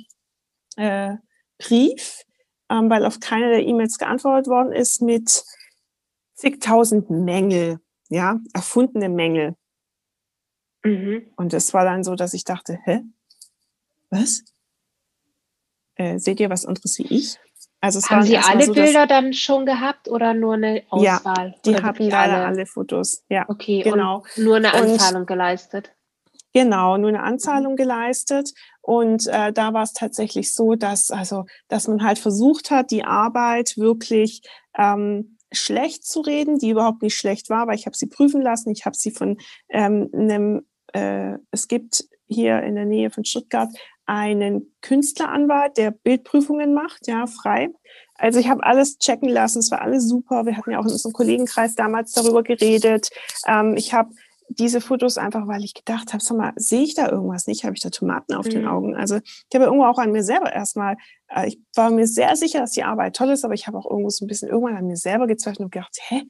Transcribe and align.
äh, 0.76 1.16
Brief, 1.58 2.24
ähm, 2.72 2.88
weil 2.88 3.04
auf 3.04 3.20
keine 3.20 3.50
der 3.50 3.66
E-Mails 3.66 3.98
geantwortet 3.98 4.48
worden 4.48 4.72
ist, 4.72 5.02
mit 5.02 5.44
zigtausend 6.34 7.10
Mängel, 7.10 7.80
ja, 8.08 8.40
erfundene 8.54 9.10
Mängel. 9.10 9.54
Mhm. 10.82 11.30
Und 11.36 11.52
das 11.52 11.74
war 11.74 11.84
dann 11.84 12.02
so, 12.02 12.14
dass 12.14 12.32
ich 12.32 12.44
dachte, 12.44 12.78
hä? 12.84 13.02
Was? 14.10 14.44
Äh, 15.96 16.18
seht 16.18 16.40
ihr 16.40 16.50
was 16.50 16.64
anderes 16.64 16.98
wie 16.98 17.06
ich? 17.06 17.38
Also 17.80 17.98
es 17.98 18.10
haben 18.10 18.22
Sie 18.22 18.38
alle 18.38 18.64
so, 18.64 18.72
Bilder 18.72 19.06
dann 19.06 19.32
schon 19.32 19.66
gehabt 19.66 20.08
oder 20.08 20.34
nur 20.34 20.54
eine 20.54 20.84
Auswahl? 20.88 21.56
Ja, 21.66 21.92
die 21.92 22.08
leider 22.08 22.34
alle? 22.34 22.46
alle 22.46 22.66
Fotos. 22.66 23.24
Ja, 23.28 23.44
okay, 23.48 23.82
genau. 23.82 24.24
nur 24.36 24.56
eine 24.56 24.72
Anzahlung 24.72 25.22
und, 25.22 25.26
geleistet. 25.26 25.92
Genau, 26.54 26.96
nur 26.96 27.08
eine 27.08 27.22
Anzahlung 27.22 27.76
geleistet. 27.76 28.54
Und 28.82 29.28
äh, 29.28 29.52
da 29.52 29.72
war 29.72 29.84
es 29.84 29.92
tatsächlich 29.92 30.52
so, 30.52 30.74
dass 30.74 31.10
also, 31.10 31.46
dass 31.68 31.88
man 31.88 32.02
halt 32.02 32.18
versucht 32.18 32.70
hat, 32.70 32.90
die 32.90 33.04
Arbeit 33.04 33.78
wirklich 33.78 34.42
ähm, 34.76 35.38
schlecht 35.52 36.04
zu 36.04 36.20
reden, 36.20 36.58
die 36.58 36.70
überhaupt 36.70 37.02
nicht 37.02 37.16
schlecht 37.16 37.48
war, 37.48 37.66
weil 37.66 37.76
ich 37.76 37.86
habe 37.86 37.96
sie 37.96 38.06
prüfen 38.06 38.42
lassen. 38.42 38.70
Ich 38.70 38.84
habe 38.84 38.96
sie 38.96 39.12
von 39.12 39.38
ähm, 39.68 40.10
einem, 40.12 40.66
äh, 40.92 41.38
es 41.50 41.68
gibt 41.68 42.04
hier 42.26 42.62
in 42.62 42.74
der 42.74 42.86
Nähe 42.86 43.10
von 43.10 43.24
Stuttgart 43.24 43.68
einen 44.06 44.74
Künstleranwalt, 44.80 45.76
der 45.76 45.92
Bildprüfungen 45.92 46.74
macht, 46.74 47.06
ja, 47.06 47.26
frei. 47.26 47.68
Also 48.14 48.40
ich 48.40 48.48
habe 48.48 48.64
alles 48.64 48.98
checken 48.98 49.28
lassen, 49.28 49.60
es 49.60 49.70
war 49.70 49.80
alles 49.80 50.08
super. 50.08 50.44
Wir 50.44 50.56
hatten 50.56 50.70
ja 50.70 50.78
auch 50.78 50.84
in 50.84 50.92
unserem 50.92 51.12
Kollegenkreis 51.12 51.74
damals 51.74 52.12
darüber 52.12 52.42
geredet. 52.42 53.10
Ähm, 53.46 53.74
ich 53.76 53.94
habe 53.94 54.10
diese 54.58 54.80
Fotos 54.80 55.18
einfach, 55.18 55.46
weil 55.46 55.64
ich 55.64 55.74
gedacht 55.74 56.12
habe, 56.12 56.22
sag 56.22 56.36
mal, 56.36 56.52
sehe 56.56 56.82
ich 56.82 56.94
da 56.94 57.08
irgendwas 57.08 57.46
nicht? 57.46 57.64
Habe 57.64 57.74
ich 57.74 57.82
da 57.82 57.90
Tomaten 57.90 58.34
auf 58.34 58.46
mhm. 58.46 58.50
den 58.50 58.66
Augen? 58.66 58.96
Also 58.96 59.16
ich 59.16 59.54
habe 59.54 59.64
irgendwo 59.64 59.86
auch 59.86 59.98
an 59.98 60.12
mir 60.12 60.22
selber 60.22 60.52
erstmal 60.52 60.96
äh, 61.34 61.48
ich 61.48 61.58
war 61.74 61.90
mir 61.90 62.06
sehr 62.06 62.36
sicher, 62.36 62.60
dass 62.60 62.72
die 62.72 62.84
Arbeit 62.84 63.16
toll 63.16 63.30
ist, 63.30 63.44
aber 63.44 63.54
ich 63.54 63.66
habe 63.66 63.78
auch 63.78 63.90
irgendwo 63.90 64.10
so 64.10 64.24
ein 64.24 64.28
bisschen 64.28 64.48
irgendwann 64.48 64.76
an 64.76 64.86
mir 64.86 64.96
selber 64.96 65.26
gezweifelt 65.26 65.60
und 65.60 65.72
gedacht, 65.72 65.96
hä, 66.08 66.22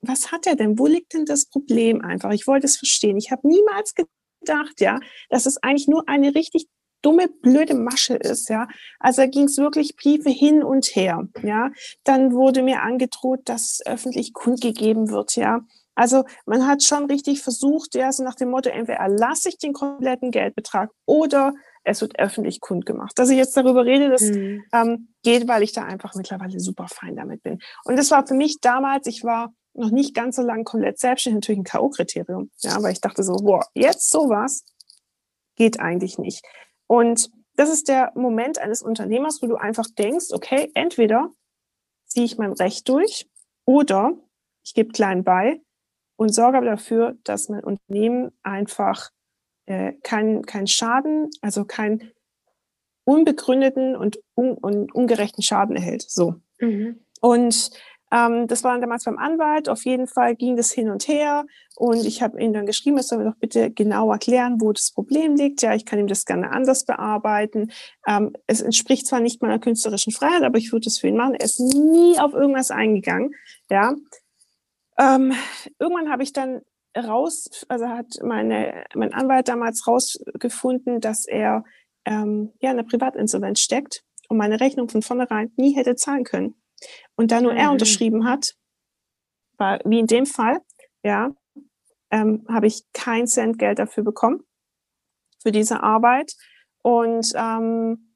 was 0.00 0.32
hat 0.32 0.46
er 0.46 0.56
denn? 0.56 0.78
Wo 0.78 0.86
liegt 0.86 1.14
denn 1.14 1.24
das 1.24 1.46
Problem 1.46 2.00
einfach? 2.02 2.30
Ich 2.32 2.46
wollte 2.46 2.66
es 2.66 2.76
verstehen. 2.76 3.16
Ich 3.16 3.30
habe 3.30 3.48
niemals 3.48 3.94
gedacht, 3.94 4.80
ja, 4.80 5.00
dass 5.30 5.46
es 5.46 5.62
eigentlich 5.62 5.88
nur 5.88 6.08
eine 6.08 6.34
richtig 6.34 6.68
dumme, 7.02 7.28
blöde 7.28 7.74
Masche 7.74 8.14
ist, 8.14 8.48
ja. 8.48 8.68
Also 8.98 9.22
da 9.22 9.26
ging 9.28 9.44
es 9.44 9.58
wirklich 9.58 9.96
Briefe 9.96 10.30
hin 10.30 10.62
und 10.62 10.86
her, 10.86 11.28
ja. 11.42 11.70
Dann 12.04 12.32
wurde 12.32 12.62
mir 12.62 12.82
angedroht, 12.82 13.40
dass 13.44 13.80
öffentlich 13.84 14.32
kundgegeben 14.32 15.10
wird, 15.10 15.36
ja. 15.36 15.60
Also 15.96 16.24
man 16.44 16.66
hat 16.66 16.82
schon 16.82 17.06
richtig 17.06 17.42
versucht, 17.42 17.94
ja, 17.94 18.12
so 18.12 18.22
nach 18.22 18.34
dem 18.36 18.50
Motto, 18.50 18.68
entweder 18.68 18.98
erlasse 18.98 19.48
ich 19.48 19.58
den 19.58 19.72
kompletten 19.72 20.30
Geldbetrag 20.30 20.90
oder 21.06 21.54
es 21.84 22.00
wird 22.00 22.18
öffentlich 22.18 22.60
kundgemacht. 22.60 23.18
Dass 23.18 23.30
ich 23.30 23.36
jetzt 23.36 23.56
darüber 23.56 23.84
rede, 23.84 24.10
das 24.10 24.22
mhm. 24.22 24.64
ähm, 24.72 25.08
geht, 25.22 25.48
weil 25.48 25.62
ich 25.62 25.72
da 25.72 25.82
einfach 25.82 26.14
mittlerweile 26.14 26.60
super 26.60 26.86
fein 26.88 27.16
damit 27.16 27.42
bin. 27.42 27.58
Und 27.84 27.96
das 27.96 28.10
war 28.10 28.26
für 28.26 28.34
mich 28.34 28.58
damals, 28.60 29.06
ich 29.06 29.24
war 29.24 29.54
noch 29.72 29.90
nicht 29.90 30.14
ganz 30.14 30.36
so 30.36 30.42
lange 30.42 30.64
komplett 30.64 30.98
selbstständig, 30.98 31.42
natürlich 31.42 31.60
ein 31.60 31.64
K.O.-Kriterium. 31.64 32.50
Ja, 32.60 32.82
weil 32.82 32.92
ich 32.92 33.00
dachte 33.00 33.22
so, 33.22 33.36
boah, 33.36 33.66
jetzt 33.74 34.10
sowas 34.10 34.64
geht 35.54 35.80
eigentlich 35.80 36.18
nicht. 36.18 36.44
Und 36.86 37.30
das 37.54 37.70
ist 37.70 37.88
der 37.88 38.12
Moment 38.14 38.58
eines 38.58 38.82
Unternehmers, 38.82 39.40
wo 39.40 39.46
du 39.46 39.56
einfach 39.56 39.86
denkst, 39.98 40.26
okay, 40.32 40.70
entweder 40.74 41.30
ziehe 42.06 42.26
ich 42.26 42.36
mein 42.36 42.52
Recht 42.52 42.88
durch 42.88 43.28
oder 43.64 44.12
ich 44.62 44.74
gebe 44.74 44.92
klein 44.92 45.24
bei 45.24 45.60
und 46.16 46.34
sorge 46.34 46.64
dafür, 46.64 47.16
dass 47.24 47.48
mein 47.48 47.64
Unternehmen 47.64 48.32
einfach 48.42 49.10
äh, 49.66 49.92
keinen 50.02 50.44
kein 50.46 50.66
Schaden, 50.66 51.30
also 51.40 51.64
keinen 51.64 52.12
unbegründeten 53.04 53.96
und, 53.96 54.18
un, 54.34 54.52
und 54.54 54.94
ungerechten 54.94 55.42
Schaden 55.42 55.76
erhält. 55.76 56.02
So. 56.02 56.36
Mhm. 56.58 57.00
Und 57.20 57.70
ähm, 58.12 58.46
das 58.46 58.62
war 58.62 58.78
damals 58.78 59.04
beim 59.04 59.18
Anwalt. 59.18 59.68
Auf 59.68 59.84
jeden 59.84 60.06
Fall 60.06 60.36
ging 60.36 60.56
das 60.56 60.70
hin 60.70 60.90
und 60.90 61.08
her. 61.08 61.44
Und 61.76 62.04
ich 62.04 62.22
habe 62.22 62.40
ihm 62.40 62.52
dann 62.52 62.66
geschrieben, 62.66 62.96
er 62.96 63.02
soll 63.02 63.18
mir 63.18 63.30
doch 63.30 63.38
bitte 63.38 63.70
genau 63.70 64.12
erklären, 64.12 64.60
wo 64.60 64.72
das 64.72 64.92
Problem 64.92 65.34
liegt. 65.34 65.62
Ja, 65.62 65.74
ich 65.74 65.84
kann 65.84 65.98
ihm 65.98 66.06
das 66.06 66.24
gerne 66.24 66.50
anders 66.50 66.84
bearbeiten. 66.84 67.72
Ähm, 68.06 68.32
es 68.46 68.60
entspricht 68.60 69.06
zwar 69.06 69.20
nicht 69.20 69.42
meiner 69.42 69.58
künstlerischen 69.58 70.12
Freiheit, 70.12 70.42
aber 70.42 70.58
ich 70.58 70.72
würde 70.72 70.88
es 70.88 70.98
für 70.98 71.08
ihn 71.08 71.16
machen. 71.16 71.34
Er 71.34 71.44
ist 71.44 71.60
nie 71.60 72.18
auf 72.18 72.32
irgendwas 72.32 72.70
eingegangen. 72.70 73.34
Ja. 73.70 73.94
Ähm, 74.98 75.34
irgendwann 75.78 76.10
habe 76.10 76.22
ich 76.22 76.32
dann 76.32 76.62
raus, 76.96 77.66
also 77.68 77.88
hat 77.88 78.06
meine, 78.22 78.84
mein 78.94 79.12
Anwalt 79.12 79.48
damals 79.48 79.86
rausgefunden, 79.86 81.00
dass 81.00 81.26
er 81.26 81.64
ähm, 82.04 82.52
ja 82.60 82.70
in 82.70 82.78
der 82.78 82.84
Privatinsolvenz 82.84 83.60
steckt 83.60 84.02
und 84.28 84.38
meine 84.38 84.60
Rechnung 84.60 84.88
von 84.88 85.02
vornherein 85.02 85.52
nie 85.56 85.74
hätte 85.76 85.96
zahlen 85.96 86.24
können 86.24 86.54
und 87.16 87.30
da 87.30 87.40
nur 87.40 87.52
mhm. 87.52 87.58
er 87.58 87.70
unterschrieben 87.72 88.28
hat, 88.28 88.54
war 89.58 89.80
wie 89.84 89.98
in 89.98 90.06
dem 90.06 90.26
Fall, 90.26 90.60
ja, 91.02 91.34
ähm, 92.10 92.46
habe 92.48 92.66
ich 92.66 92.84
kein 92.92 93.26
Cent 93.26 93.58
Geld 93.58 93.78
dafür 93.78 94.04
bekommen 94.04 94.44
für 95.42 95.52
diese 95.52 95.82
Arbeit. 95.82 96.32
Und 96.82 97.32
ähm, 97.34 98.14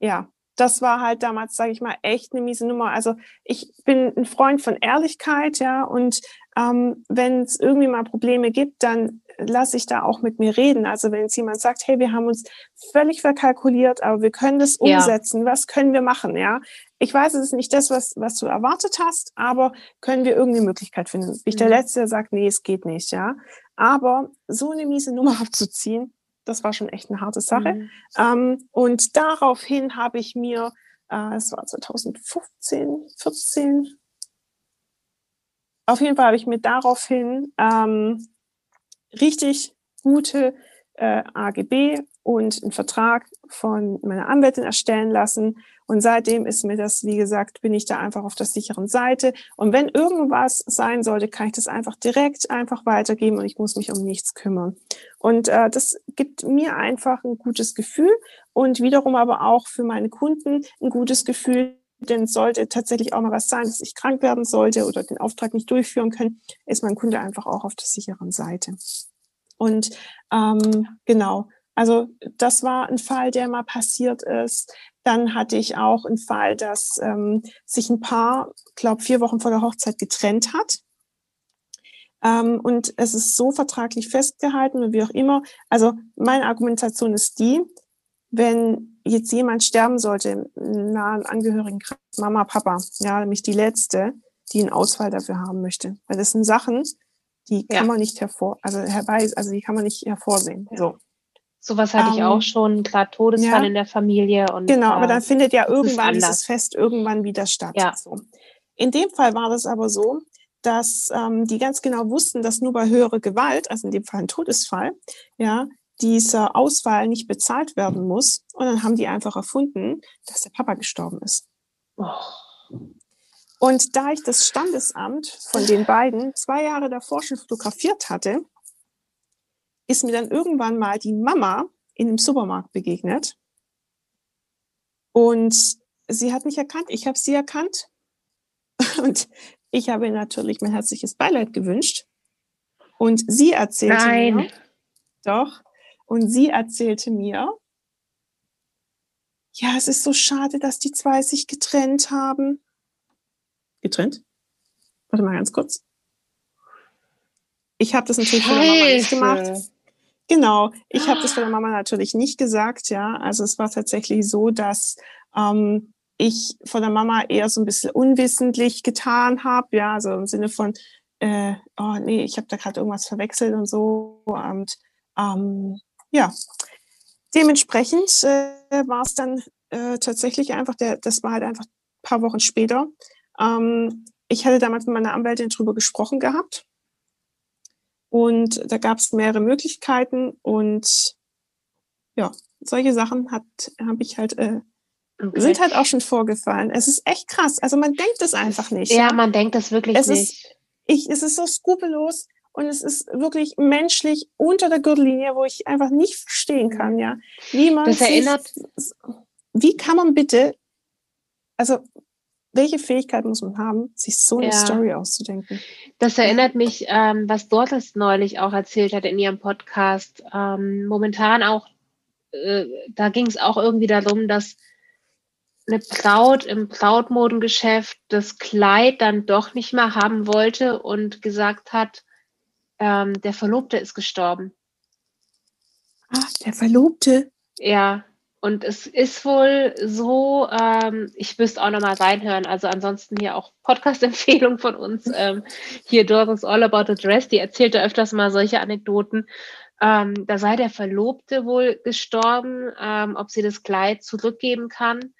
ja, 0.00 0.28
das 0.56 0.82
war 0.82 1.00
halt 1.00 1.22
damals, 1.22 1.56
sage 1.56 1.72
ich 1.72 1.80
mal, 1.80 1.96
echt 2.02 2.32
eine 2.32 2.42
miese 2.42 2.66
Nummer. 2.66 2.90
Also 2.90 3.14
ich 3.44 3.72
bin 3.84 4.12
ein 4.16 4.24
Freund 4.24 4.62
von 4.62 4.76
Ehrlichkeit, 4.76 5.58
ja, 5.58 5.84
und 5.84 6.20
ähm, 6.56 7.04
wenn 7.08 7.42
es 7.42 7.58
irgendwie 7.58 7.88
mal 7.88 8.04
Probleme 8.04 8.50
gibt, 8.50 8.82
dann 8.82 9.22
lasse 9.38 9.76
ich 9.76 9.86
da 9.86 10.02
auch 10.02 10.22
mit 10.22 10.38
mir 10.38 10.56
reden. 10.56 10.86
Also 10.86 11.10
wenn 11.10 11.22
jetzt 11.22 11.36
jemand 11.36 11.60
sagt, 11.60 11.82
hey, 11.86 11.98
wir 11.98 12.12
haben 12.12 12.26
uns 12.26 12.44
völlig 12.92 13.20
verkalkuliert, 13.20 14.02
aber 14.02 14.22
wir 14.22 14.30
können 14.30 14.58
das 14.58 14.76
umsetzen, 14.76 15.40
ja. 15.40 15.52
was 15.52 15.66
können 15.66 15.92
wir 15.92 16.02
machen, 16.02 16.36
ja? 16.36 16.60
Ich 16.98 17.12
weiß, 17.12 17.34
es 17.34 17.46
ist 17.46 17.52
nicht 17.52 17.72
das, 17.72 17.90
was, 17.90 18.14
was 18.16 18.36
du 18.36 18.46
erwartet 18.46 18.98
hast, 19.00 19.32
aber 19.34 19.72
können 20.00 20.24
wir 20.24 20.36
irgendeine 20.36 20.66
Möglichkeit 20.66 21.08
finden? 21.08 21.40
Ich 21.44 21.56
der 21.56 21.66
mhm. 21.66 21.72
Letzte, 21.72 22.00
der 22.00 22.08
sagt, 22.08 22.32
nee, 22.32 22.46
es 22.46 22.62
geht 22.62 22.84
nicht, 22.84 23.10
ja? 23.10 23.34
Aber 23.76 24.30
so 24.46 24.70
eine 24.70 24.86
miese 24.86 25.12
Nummer 25.12 25.36
abzuziehen, 25.40 26.12
das 26.44 26.64
war 26.64 26.72
schon 26.72 26.88
echt 26.88 27.10
eine 27.10 27.20
harte 27.20 27.40
Sache. 27.40 27.74
Mhm. 27.74 27.90
Ähm, 28.16 28.68
und 28.70 29.16
daraufhin 29.16 29.96
habe 29.96 30.18
ich 30.18 30.34
mir, 30.34 30.72
äh, 31.08 31.34
es 31.36 31.52
war 31.52 31.66
2015, 31.66 33.08
14, 33.18 33.98
auf 35.86 36.00
jeden 36.00 36.16
Fall 36.16 36.26
habe 36.26 36.36
ich 36.36 36.46
mir 36.46 36.58
daraufhin 36.58 37.52
ähm, 37.58 38.26
richtig 39.20 39.74
gute 40.02 40.54
äh, 40.94 41.22
AGB 41.34 42.00
und 42.24 42.62
einen 42.62 42.72
Vertrag 42.72 43.26
von 43.48 44.00
meiner 44.02 44.28
Anwältin 44.28 44.64
erstellen 44.64 45.10
lassen. 45.10 45.58
Und 45.86 46.00
seitdem 46.00 46.46
ist 46.46 46.64
mir 46.64 46.76
das, 46.76 47.04
wie 47.04 47.18
gesagt, 47.18 47.60
bin 47.60 47.74
ich 47.74 47.84
da 47.84 47.98
einfach 47.98 48.24
auf 48.24 48.34
der 48.34 48.46
sicheren 48.46 48.88
Seite. 48.88 49.34
Und 49.56 49.74
wenn 49.74 49.90
irgendwas 49.90 50.64
sein 50.66 51.02
sollte, 51.02 51.28
kann 51.28 51.48
ich 51.48 51.52
das 51.52 51.68
einfach 51.68 51.94
direkt 51.94 52.50
einfach 52.50 52.86
weitergeben 52.86 53.38
und 53.38 53.44
ich 53.44 53.58
muss 53.58 53.76
mich 53.76 53.92
um 53.92 54.02
nichts 54.02 54.32
kümmern. 54.32 54.76
Und 55.18 55.48
äh, 55.48 55.68
das 55.68 56.00
gibt 56.16 56.42
mir 56.44 56.76
einfach 56.76 57.22
ein 57.22 57.36
gutes 57.36 57.74
Gefühl 57.74 58.10
und 58.54 58.80
wiederum 58.80 59.14
aber 59.14 59.42
auch 59.42 59.68
für 59.68 59.84
meine 59.84 60.08
Kunden 60.08 60.64
ein 60.80 60.88
gutes 60.88 61.26
Gefühl, 61.26 61.76
denn 61.98 62.26
sollte 62.26 62.68
tatsächlich 62.68 63.12
auch 63.12 63.20
mal 63.20 63.30
was 63.30 63.48
sein, 63.48 63.64
dass 63.64 63.80
ich 63.80 63.94
krank 63.94 64.22
werden 64.22 64.44
sollte 64.44 64.86
oder 64.86 65.02
den 65.02 65.18
Auftrag 65.18 65.52
nicht 65.52 65.70
durchführen 65.70 66.10
können, 66.10 66.40
ist 66.64 66.82
mein 66.82 66.94
Kunde 66.94 67.20
einfach 67.20 67.44
auch 67.44 67.64
auf 67.64 67.74
der 67.74 67.86
sicheren 67.86 68.32
Seite. 68.32 68.76
Und 69.56 69.90
ähm, 70.32 70.88
genau, 71.04 71.48
also 71.74 72.08
das 72.36 72.62
war 72.62 72.88
ein 72.88 72.98
Fall, 72.98 73.30
der 73.30 73.48
mal 73.48 73.64
passiert 73.64 74.22
ist. 74.22 74.72
Dann 75.02 75.34
hatte 75.34 75.56
ich 75.56 75.76
auch 75.76 76.04
einen 76.04 76.18
Fall, 76.18 76.56
dass 76.56 76.98
ähm, 77.02 77.42
sich 77.66 77.90
ein 77.90 78.00
Paar, 78.00 78.52
glaube 78.74 79.02
vier 79.02 79.20
Wochen 79.20 79.40
vor 79.40 79.50
der 79.50 79.60
Hochzeit 79.60 79.98
getrennt 79.98 80.52
hat. 80.54 80.78
Ähm, 82.22 82.60
und 82.62 82.94
es 82.96 83.14
ist 83.14 83.36
so 83.36 83.50
vertraglich 83.50 84.08
festgehalten, 84.08 84.92
wie 84.92 85.02
auch 85.02 85.10
immer. 85.10 85.42
Also 85.68 85.92
meine 86.16 86.46
Argumentation 86.46 87.12
ist 87.12 87.38
die, 87.38 87.60
wenn 88.30 88.98
jetzt 89.04 89.32
jemand 89.32 89.62
sterben 89.62 89.98
sollte, 89.98 90.50
nahen 90.54 91.26
Angehörigen, 91.26 91.80
Mama, 92.16 92.44
Papa, 92.44 92.78
ja, 93.00 93.20
nämlich 93.20 93.42
die 93.42 93.52
letzte, 93.52 94.14
die 94.52 94.60
einen 94.60 94.72
Ausfall 94.72 95.10
dafür 95.10 95.38
haben 95.40 95.60
möchte. 95.60 95.96
Weil 96.06 96.16
das 96.16 96.30
sind 96.30 96.44
Sachen, 96.44 96.82
die 97.48 97.66
kann 97.66 97.84
ja. 97.84 97.84
man 97.84 97.98
nicht 97.98 98.20
hervor, 98.20 98.58
also 98.62 98.78
herbei, 98.78 99.30
also 99.36 99.50
die 99.50 99.60
kann 99.60 99.74
man 99.74 99.84
nicht 99.84 100.06
hervorsehen. 100.06 100.66
Ja. 100.70 100.78
So. 100.78 100.98
Sowas 101.66 101.94
hatte 101.94 102.10
um, 102.10 102.14
ich 102.14 102.22
auch 102.22 102.34
ähm, 102.34 102.40
schon, 102.42 102.82
gerade 102.82 103.10
Todesfall 103.10 103.62
ja. 103.62 103.66
in 103.66 103.72
der 103.72 103.86
Familie. 103.86 104.52
Und, 104.52 104.66
genau, 104.66 104.90
aber 104.90 105.06
dann 105.06 105.22
findet 105.22 105.54
ja 105.54 105.66
irgendwann 105.66 106.12
dieses 106.12 106.44
Fest 106.44 106.74
irgendwann 106.74 107.24
wieder 107.24 107.46
statt. 107.46 107.74
Ja. 107.74 107.94
So. 107.96 108.18
In 108.76 108.90
dem 108.90 109.08
Fall 109.08 109.32
war 109.34 109.48
das 109.48 109.64
aber 109.64 109.88
so, 109.88 110.20
dass 110.60 111.08
ähm, 111.10 111.46
die 111.46 111.56
ganz 111.56 111.80
genau 111.80 112.10
wussten, 112.10 112.42
dass 112.42 112.60
nur 112.60 112.74
bei 112.74 112.86
höherer 112.86 113.18
Gewalt, 113.18 113.70
also 113.70 113.88
in 113.88 113.92
dem 113.92 114.04
Fall 114.04 114.20
ein 114.20 114.28
Todesfall, 114.28 114.92
ja, 115.38 115.66
dieser 116.02 116.54
Ausfall 116.54 117.08
nicht 117.08 117.28
bezahlt 117.28 117.76
werden 117.76 118.06
muss. 118.06 118.44
Und 118.52 118.66
dann 118.66 118.82
haben 118.82 118.96
die 118.96 119.06
einfach 119.06 119.34
erfunden, 119.34 120.02
dass 120.26 120.40
der 120.40 120.50
Papa 120.50 120.74
gestorben 120.74 121.20
ist. 121.22 121.46
Oh. 121.96 122.04
Und 123.58 123.96
da 123.96 124.12
ich 124.12 124.22
das 124.22 124.46
Standesamt 124.46 125.28
von 125.50 125.64
den 125.64 125.86
beiden 125.86 126.34
zwei 126.34 126.64
Jahre 126.64 126.90
davor 126.90 127.22
schon 127.22 127.38
fotografiert 127.38 128.10
hatte, 128.10 128.42
ist 129.86 130.04
mir 130.04 130.12
dann 130.12 130.30
irgendwann 130.30 130.78
mal 130.78 130.98
die 130.98 131.12
Mama 131.12 131.66
in 131.94 132.08
einem 132.08 132.18
Supermarkt 132.18 132.72
begegnet. 132.72 133.36
Und 135.12 135.76
sie 136.08 136.32
hat 136.32 136.44
mich 136.44 136.58
erkannt, 136.58 136.86
ich 136.88 137.06
habe 137.06 137.18
sie 137.18 137.34
erkannt. 137.34 137.88
Und 138.98 139.28
ich 139.70 139.88
habe 139.88 140.06
ihr 140.06 140.12
natürlich 140.12 140.60
mein 140.60 140.72
herzliches 140.72 141.14
Beileid 141.14 141.52
gewünscht. 141.52 142.06
Und 142.98 143.24
sie 143.26 143.52
erzählte 143.52 144.06
Nein. 144.06 144.34
mir, 144.36 144.50
doch, 145.24 145.62
und 146.06 146.28
sie 146.28 146.48
erzählte 146.48 147.10
mir, 147.10 147.52
ja, 149.52 149.76
es 149.76 149.88
ist 149.88 150.02
so 150.02 150.12
schade, 150.12 150.58
dass 150.58 150.78
die 150.78 150.92
zwei 150.92 151.22
sich 151.22 151.46
getrennt 151.46 152.10
haben. 152.10 152.62
Getrennt? 153.80 154.22
Warte 155.08 155.24
mal 155.24 155.34
ganz 155.34 155.52
kurz. 155.52 155.84
Ich 157.78 157.94
habe 157.94 158.06
das 158.06 158.18
natürlich 158.18 158.44
von 158.46 158.56
der 158.58 158.68
Mama 158.68 158.84
nicht 158.84 159.10
gemacht. 159.10 159.70
Genau, 160.28 160.70
ich 160.88 161.06
habe 161.06 161.20
das 161.20 161.34
von 161.34 161.42
der 161.42 161.50
Mama 161.50 161.70
natürlich 161.70 162.14
nicht 162.14 162.38
gesagt, 162.38 162.88
ja. 162.88 163.16
Also 163.16 163.44
es 163.44 163.58
war 163.58 163.70
tatsächlich 163.70 164.28
so, 164.28 164.50
dass 164.50 164.96
ähm, 165.36 165.92
ich 166.16 166.56
von 166.64 166.80
der 166.80 166.90
Mama 166.90 167.24
eher 167.28 167.48
so 167.48 167.60
ein 167.60 167.66
bisschen 167.66 167.90
unwissentlich 167.90 168.82
getan 168.82 169.44
habe, 169.44 169.76
ja, 169.76 169.94
also 169.94 170.12
im 170.12 170.26
Sinne 170.26 170.48
von, 170.48 170.72
äh, 171.18 171.54
oh 171.78 171.96
nee, 172.00 172.24
ich 172.24 172.36
habe 172.38 172.46
da 172.48 172.56
gerade 172.56 172.80
irgendwas 172.80 173.06
verwechselt 173.06 173.54
und 173.54 173.66
so. 173.66 174.22
Und 174.24 174.76
ähm, 175.18 175.78
ja, 176.10 176.32
dementsprechend 177.34 178.10
äh, 178.22 178.86
war 178.86 179.02
es 179.02 179.14
dann 179.14 179.42
äh, 179.70 179.98
tatsächlich 179.98 180.52
einfach, 180.52 180.74
der, 180.74 180.96
das 180.98 181.22
war 181.22 181.32
halt 181.32 181.42
einfach 181.42 181.64
ein 181.64 182.02
paar 182.02 182.22
Wochen 182.22 182.40
später. 182.40 182.86
Ähm, 183.38 184.06
ich 184.28 184.46
hatte 184.46 184.58
damals 184.58 184.86
mit 184.86 184.94
meiner 184.94 185.12
Anwältin 185.12 185.48
drüber 185.48 185.74
gesprochen 185.74 186.18
gehabt. 186.18 186.64
Und 188.14 188.70
da 188.70 188.78
gab 188.78 188.98
es 188.98 189.12
mehrere 189.12 189.40
Möglichkeiten 189.40 190.38
und 190.42 191.16
ja, 192.14 192.30
solche 192.60 192.92
Sachen 192.92 193.32
habe 193.32 193.44
ich 193.98 194.18
halt 194.18 194.38
äh, 194.38 194.60
okay. 195.20 195.40
sind 195.40 195.58
halt 195.58 195.74
auch 195.74 195.84
schon 195.84 196.00
vorgefallen. 196.00 196.70
Es 196.70 196.86
ist 196.86 197.02
echt 197.06 197.26
krass. 197.26 197.58
Also 197.58 197.76
man 197.76 197.92
denkt 197.94 198.22
es 198.22 198.32
einfach 198.32 198.70
nicht. 198.70 198.92
Ja, 198.92 199.08
ja? 199.08 199.12
man 199.12 199.32
denkt 199.32 199.56
es 199.56 199.72
wirklich 199.72 199.96
es 199.96 200.06
nicht. 200.06 200.44
Ist, 200.44 200.56
ich, 200.86 201.10
es 201.10 201.24
ist 201.24 201.34
so 201.34 201.44
skrupellos 201.44 202.28
und 202.52 202.66
es 202.66 202.82
ist 202.82 203.08
wirklich 203.08 203.56
menschlich 203.56 204.30
unter 204.36 204.68
der 204.68 204.78
Gürtellinie, 204.78 205.34
wo 205.34 205.44
ich 205.44 205.66
einfach 205.66 205.90
nicht 205.90 206.14
verstehen 206.14 206.70
kann, 206.70 207.00
ja. 207.00 207.16
Wie 207.50 207.72
man 207.72 207.86
das 207.86 208.00
erinnert. 208.00 208.48
wie 209.54 209.76
kann 209.76 209.96
man 209.96 210.14
bitte, 210.14 210.54
also 211.56 211.80
welche 212.54 212.78
Fähigkeit 212.78 213.24
muss 213.24 213.42
man 213.42 213.58
haben, 213.58 213.92
sich 213.94 214.18
so 214.18 214.38
eine 214.38 214.46
ja. 214.46 214.52
Story 214.52 214.92
auszudenken? 214.92 215.60
Das 215.98 216.18
erinnert 216.18 216.54
mich, 216.54 216.86
ähm, 216.88 217.28
was 217.28 217.48
Doris 217.48 217.94
neulich 217.94 218.38
auch 218.38 218.52
erzählt 218.52 218.92
hat 218.92 219.04
in 219.04 219.18
ihrem 219.18 219.38
Podcast. 219.38 220.22
Ähm, 220.32 220.86
momentan 220.86 221.42
auch, 221.42 221.66
äh, 222.32 222.66
da 222.88 223.08
ging 223.08 223.26
es 223.26 223.36
auch 223.36 223.56
irgendwie 223.56 223.86
darum, 223.86 224.28
dass 224.28 224.56
eine 225.66 225.78
Braut 225.78 226.44
im 226.44 226.68
Brautmodengeschäft 226.68 227.98
das 228.08 228.38
Kleid 228.38 229.00
dann 229.00 229.26
doch 229.26 229.54
nicht 229.54 229.72
mehr 229.72 229.94
haben 229.94 230.26
wollte 230.26 230.82
und 230.82 231.22
gesagt 231.22 231.72
hat, 231.72 232.04
ähm, 232.78 233.20
der 233.20 233.32
Verlobte 233.32 233.78
ist 233.78 233.94
gestorben. 233.94 234.52
Ah, 236.08 236.26
der 236.44 236.52
Verlobte? 236.52 237.30
Ja, 237.58 238.04
und 238.44 238.62
es 238.62 238.86
ist 238.86 239.24
wohl 239.24 239.72
so, 239.82 240.46
ähm, 240.50 241.10
ich 241.14 241.38
müsste 241.38 241.62
auch 241.62 241.70
nochmal 241.70 241.94
reinhören, 241.94 242.44
also 242.44 242.68
ansonsten 242.68 243.16
hier 243.18 243.36
auch 243.36 243.54
Podcast-Empfehlung 243.62 244.58
von 244.58 244.74
uns. 244.74 245.10
Ähm, 245.14 245.44
hier 245.86 246.04
Doris 246.04 246.44
All 246.44 246.62
About 246.62 246.92
the 246.94 247.02
Dress, 247.02 247.26
die 247.26 247.38
erzählte 247.38 247.82
öfters 247.82 248.12
mal 248.12 248.30
solche 248.30 248.60
Anekdoten. 248.60 249.30
Ähm, 249.80 250.26
da 250.26 250.36
sei 250.36 250.56
der 250.56 250.68
Verlobte 250.68 251.46
wohl 251.46 251.80
gestorben, 251.84 252.70
ähm, 252.78 253.16
ob 253.16 253.30
sie 253.30 253.40
das 253.40 253.62
Kleid 253.62 254.04
zurückgeben 254.04 254.68
kann. 254.68 255.14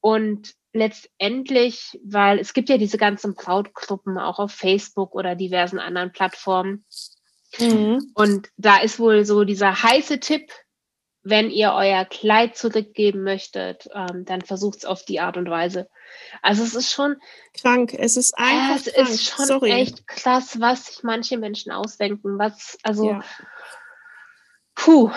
Und 0.00 0.52
letztendlich, 0.72 1.98
weil 2.04 2.38
es 2.38 2.54
gibt 2.54 2.68
ja 2.68 2.78
diese 2.78 2.96
ganzen 2.96 3.34
Brautgruppen 3.34 4.18
auch 4.18 4.38
auf 4.38 4.52
Facebook 4.52 5.16
oder 5.16 5.34
diversen 5.34 5.80
anderen 5.80 6.12
Plattformen. 6.12 6.84
Mhm. 7.58 8.12
Und 8.14 8.50
da 8.56 8.78
ist 8.78 9.00
wohl 9.00 9.24
so 9.24 9.42
dieser 9.42 9.82
heiße 9.82 10.20
Tipp, 10.20 10.52
wenn 11.24 11.50
ihr 11.50 11.72
euer 11.72 12.04
Kleid 12.04 12.56
zurückgeben 12.56 13.22
möchtet, 13.22 13.88
ähm, 13.94 14.24
dann 14.24 14.42
versucht 14.42 14.78
es 14.78 14.84
auf 14.84 15.04
die 15.04 15.20
Art 15.20 15.36
und 15.36 15.48
Weise. 15.48 15.88
Also 16.42 16.64
es 16.64 16.74
ist 16.74 16.92
schon 16.92 17.16
krank. 17.60 17.94
Es 17.96 18.16
ist 18.16 18.36
einfach 18.36 18.84
es 18.86 18.92
krank. 18.92 19.08
ist 19.08 19.24
schon 19.24 19.46
Sorry. 19.46 19.70
echt 19.70 20.06
krass, 20.06 20.60
was 20.60 20.86
sich 20.86 21.02
manche 21.02 21.38
Menschen 21.38 21.70
ausdenken. 21.70 22.38
Was 22.38 22.76
also 22.82 23.10
ja. 23.10 23.24
puh, 24.74 25.10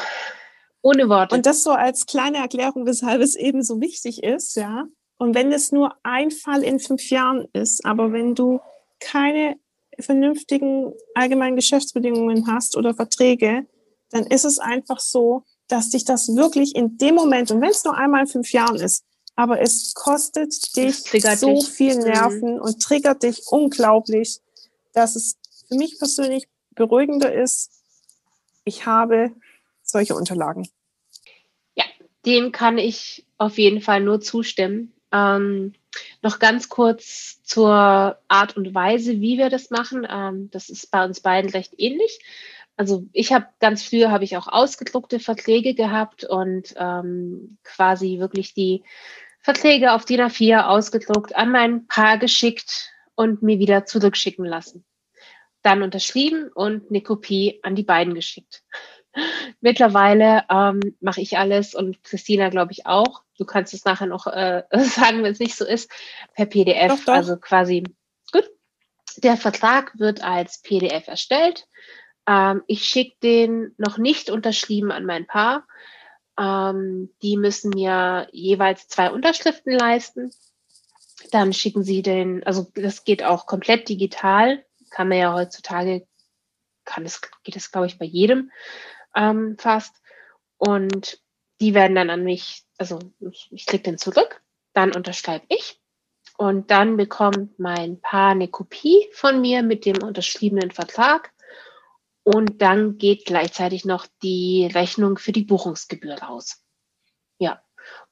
ohne 0.81 1.09
Worte. 1.09 1.35
Und 1.35 1.45
das 1.45 1.63
so 1.63 1.71
als 1.71 2.05
kleine 2.05 2.37
Erklärung, 2.37 2.85
weshalb 2.85 3.21
es 3.21 3.35
eben 3.35 3.63
so 3.63 3.81
wichtig 3.81 4.23
ist, 4.23 4.55
ja. 4.55 4.85
Und 5.17 5.33
wenn 5.33 5.51
es 5.51 5.71
nur 5.71 5.95
ein 6.03 6.29
Fall 6.29 6.63
in 6.63 6.79
fünf 6.79 7.09
Jahren 7.09 7.47
ist, 7.53 7.85
aber 7.85 8.11
wenn 8.11 8.35
du 8.35 8.59
keine 8.99 9.55
vernünftigen 9.97 10.93
allgemeinen 11.13 11.55
Geschäftsbedingungen 11.55 12.47
hast 12.47 12.75
oder 12.75 12.93
Verträge, 12.93 13.65
dann 14.11 14.25
ist 14.27 14.45
es 14.45 14.59
einfach 14.59 14.99
so, 14.99 15.43
dass 15.67 15.89
dich 15.89 16.05
das 16.05 16.35
wirklich 16.35 16.75
in 16.75 16.97
dem 16.97 17.15
Moment, 17.15 17.51
und 17.51 17.61
wenn 17.61 17.69
es 17.69 17.83
nur 17.83 17.97
einmal 17.97 18.21
in 18.21 18.27
fünf 18.27 18.51
Jahren 18.51 18.75
ist, 18.75 19.03
aber 19.35 19.61
es 19.61 19.93
kostet 19.93 20.75
dich 20.75 20.97
so 21.37 21.55
dich. 21.55 21.69
viel 21.69 21.95
mhm. 21.95 22.03
Nerven 22.03 22.53
mhm. 22.55 22.61
und 22.61 22.81
triggert 22.81 23.23
dich 23.23 23.41
unglaublich, 23.49 24.39
dass 24.93 25.15
es 25.15 25.37
für 25.67 25.75
mich 25.75 25.97
persönlich 25.97 26.47
beruhigender 26.75 27.33
ist, 27.33 27.71
ich 28.63 28.85
habe 28.85 29.31
solche 29.83 30.15
Unterlagen. 30.15 30.67
Ja, 31.75 31.83
dem 32.25 32.51
kann 32.51 32.77
ich 32.77 33.25
auf 33.37 33.57
jeden 33.57 33.81
Fall 33.81 34.01
nur 34.01 34.21
zustimmen. 34.21 34.93
Ähm, 35.11 35.73
noch 36.21 36.39
ganz 36.39 36.69
kurz 36.69 37.41
zur 37.43 38.17
Art 38.27 38.57
und 38.57 38.73
Weise, 38.73 39.21
wie 39.21 39.37
wir 39.37 39.49
das 39.49 39.69
machen. 39.69 40.07
Ähm, 40.09 40.49
das 40.51 40.69
ist 40.69 40.91
bei 40.91 41.05
uns 41.05 41.19
beiden 41.19 41.51
recht 41.51 41.73
ähnlich 41.77 42.19
also 42.77 43.05
ich 43.13 43.31
habe 43.31 43.47
ganz 43.59 43.83
früher 43.83 44.11
habe 44.11 44.23
ich 44.23 44.37
auch 44.37 44.47
ausgedruckte 44.47 45.19
Verträge 45.19 45.73
gehabt 45.73 46.23
und 46.25 46.73
ähm, 46.77 47.57
quasi 47.63 48.19
wirklich 48.19 48.53
die 48.53 48.83
Verträge 49.41 49.93
auf 49.93 50.05
DIN 50.05 50.21
A4 50.21 50.65
ausgedruckt, 50.65 51.35
an 51.35 51.51
mein 51.51 51.87
Paar 51.87 52.17
geschickt 52.17 52.91
und 53.15 53.43
mir 53.43 53.59
wieder 53.59 53.85
zurückschicken 53.85 54.45
lassen. 54.45 54.83
Dann 55.61 55.83
unterschrieben 55.83 56.49
und 56.53 56.89
eine 56.89 57.01
Kopie 57.01 57.59
an 57.63 57.75
die 57.75 57.83
beiden 57.83 58.13
geschickt. 58.13 58.63
Mittlerweile 59.61 60.43
ähm, 60.49 60.81
mache 60.99 61.21
ich 61.21 61.37
alles 61.37 61.75
und 61.75 62.03
Christina, 62.03 62.49
glaube 62.49 62.73
ich, 62.73 62.85
auch. 62.85 63.23
Du 63.37 63.45
kannst 63.45 63.73
es 63.73 63.85
nachher 63.85 64.07
noch 64.07 64.27
äh, 64.27 64.63
sagen, 64.71 65.23
wenn 65.23 65.31
es 65.31 65.39
nicht 65.39 65.55
so 65.55 65.65
ist, 65.65 65.89
per 66.33 66.45
PDF. 66.45 66.89
Doch, 66.89 67.05
doch. 67.05 67.13
Also 67.13 67.37
quasi 67.37 67.83
gut. 68.31 68.49
Der 69.17 69.37
Vertrag 69.37 69.97
wird 69.97 70.23
als 70.23 70.61
PDF 70.61 71.07
erstellt 71.07 71.67
ähm, 72.27 72.63
ich 72.67 72.85
schicke 72.85 73.17
den 73.21 73.73
noch 73.77 73.97
nicht 73.97 74.29
unterschrieben 74.29 74.91
an 74.91 75.05
mein 75.05 75.27
Paar. 75.27 75.67
Ähm, 76.39 77.13
die 77.21 77.37
müssen 77.37 77.69
mir 77.69 78.27
jeweils 78.31 78.87
zwei 78.87 79.11
Unterschriften 79.11 79.73
leisten. 79.73 80.31
Dann 81.31 81.53
schicken 81.53 81.83
sie 81.83 82.01
den, 82.01 82.43
also 82.45 82.67
das 82.75 83.03
geht 83.03 83.23
auch 83.23 83.45
komplett 83.45 83.89
digital. 83.89 84.63
Kann 84.89 85.09
man 85.09 85.17
ja 85.17 85.33
heutzutage, 85.33 86.07
kann 86.83 87.05
es, 87.05 87.21
geht 87.43 87.55
es, 87.55 87.71
glaube 87.71 87.87
ich, 87.87 87.97
bei 87.97 88.05
jedem 88.05 88.51
ähm, 89.15 89.57
fast. 89.57 89.95
Und 90.57 91.19
die 91.61 91.73
werden 91.73 91.95
dann 91.95 92.09
an 92.09 92.23
mich, 92.23 92.63
also 92.77 92.99
ich, 93.19 93.47
ich 93.51 93.65
kriege 93.65 93.83
den 93.83 93.97
zurück, 93.97 94.41
dann 94.73 94.93
unterschreibe 94.93 95.45
ich. 95.49 95.79
Und 96.37 96.69
dann 96.69 96.97
bekommt 96.97 97.59
mein 97.59 98.01
Paar 98.01 98.31
eine 98.31 98.49
Kopie 98.49 99.07
von 99.13 99.39
mir 99.39 99.63
mit 99.63 99.85
dem 99.85 100.03
unterschriebenen 100.03 100.71
Vertrag. 100.71 101.31
Und 102.25 102.59
dann 102.63 102.97
geht 102.97 103.25
gleichzeitig 103.25 103.85
noch 103.85 104.07
die 104.23 104.67
Rechnung 104.73 105.19
für 105.19 105.31
die 105.31 105.43
Buchungsgebühr 105.43 106.15
raus. 106.15 106.65
Ja. 107.37 107.61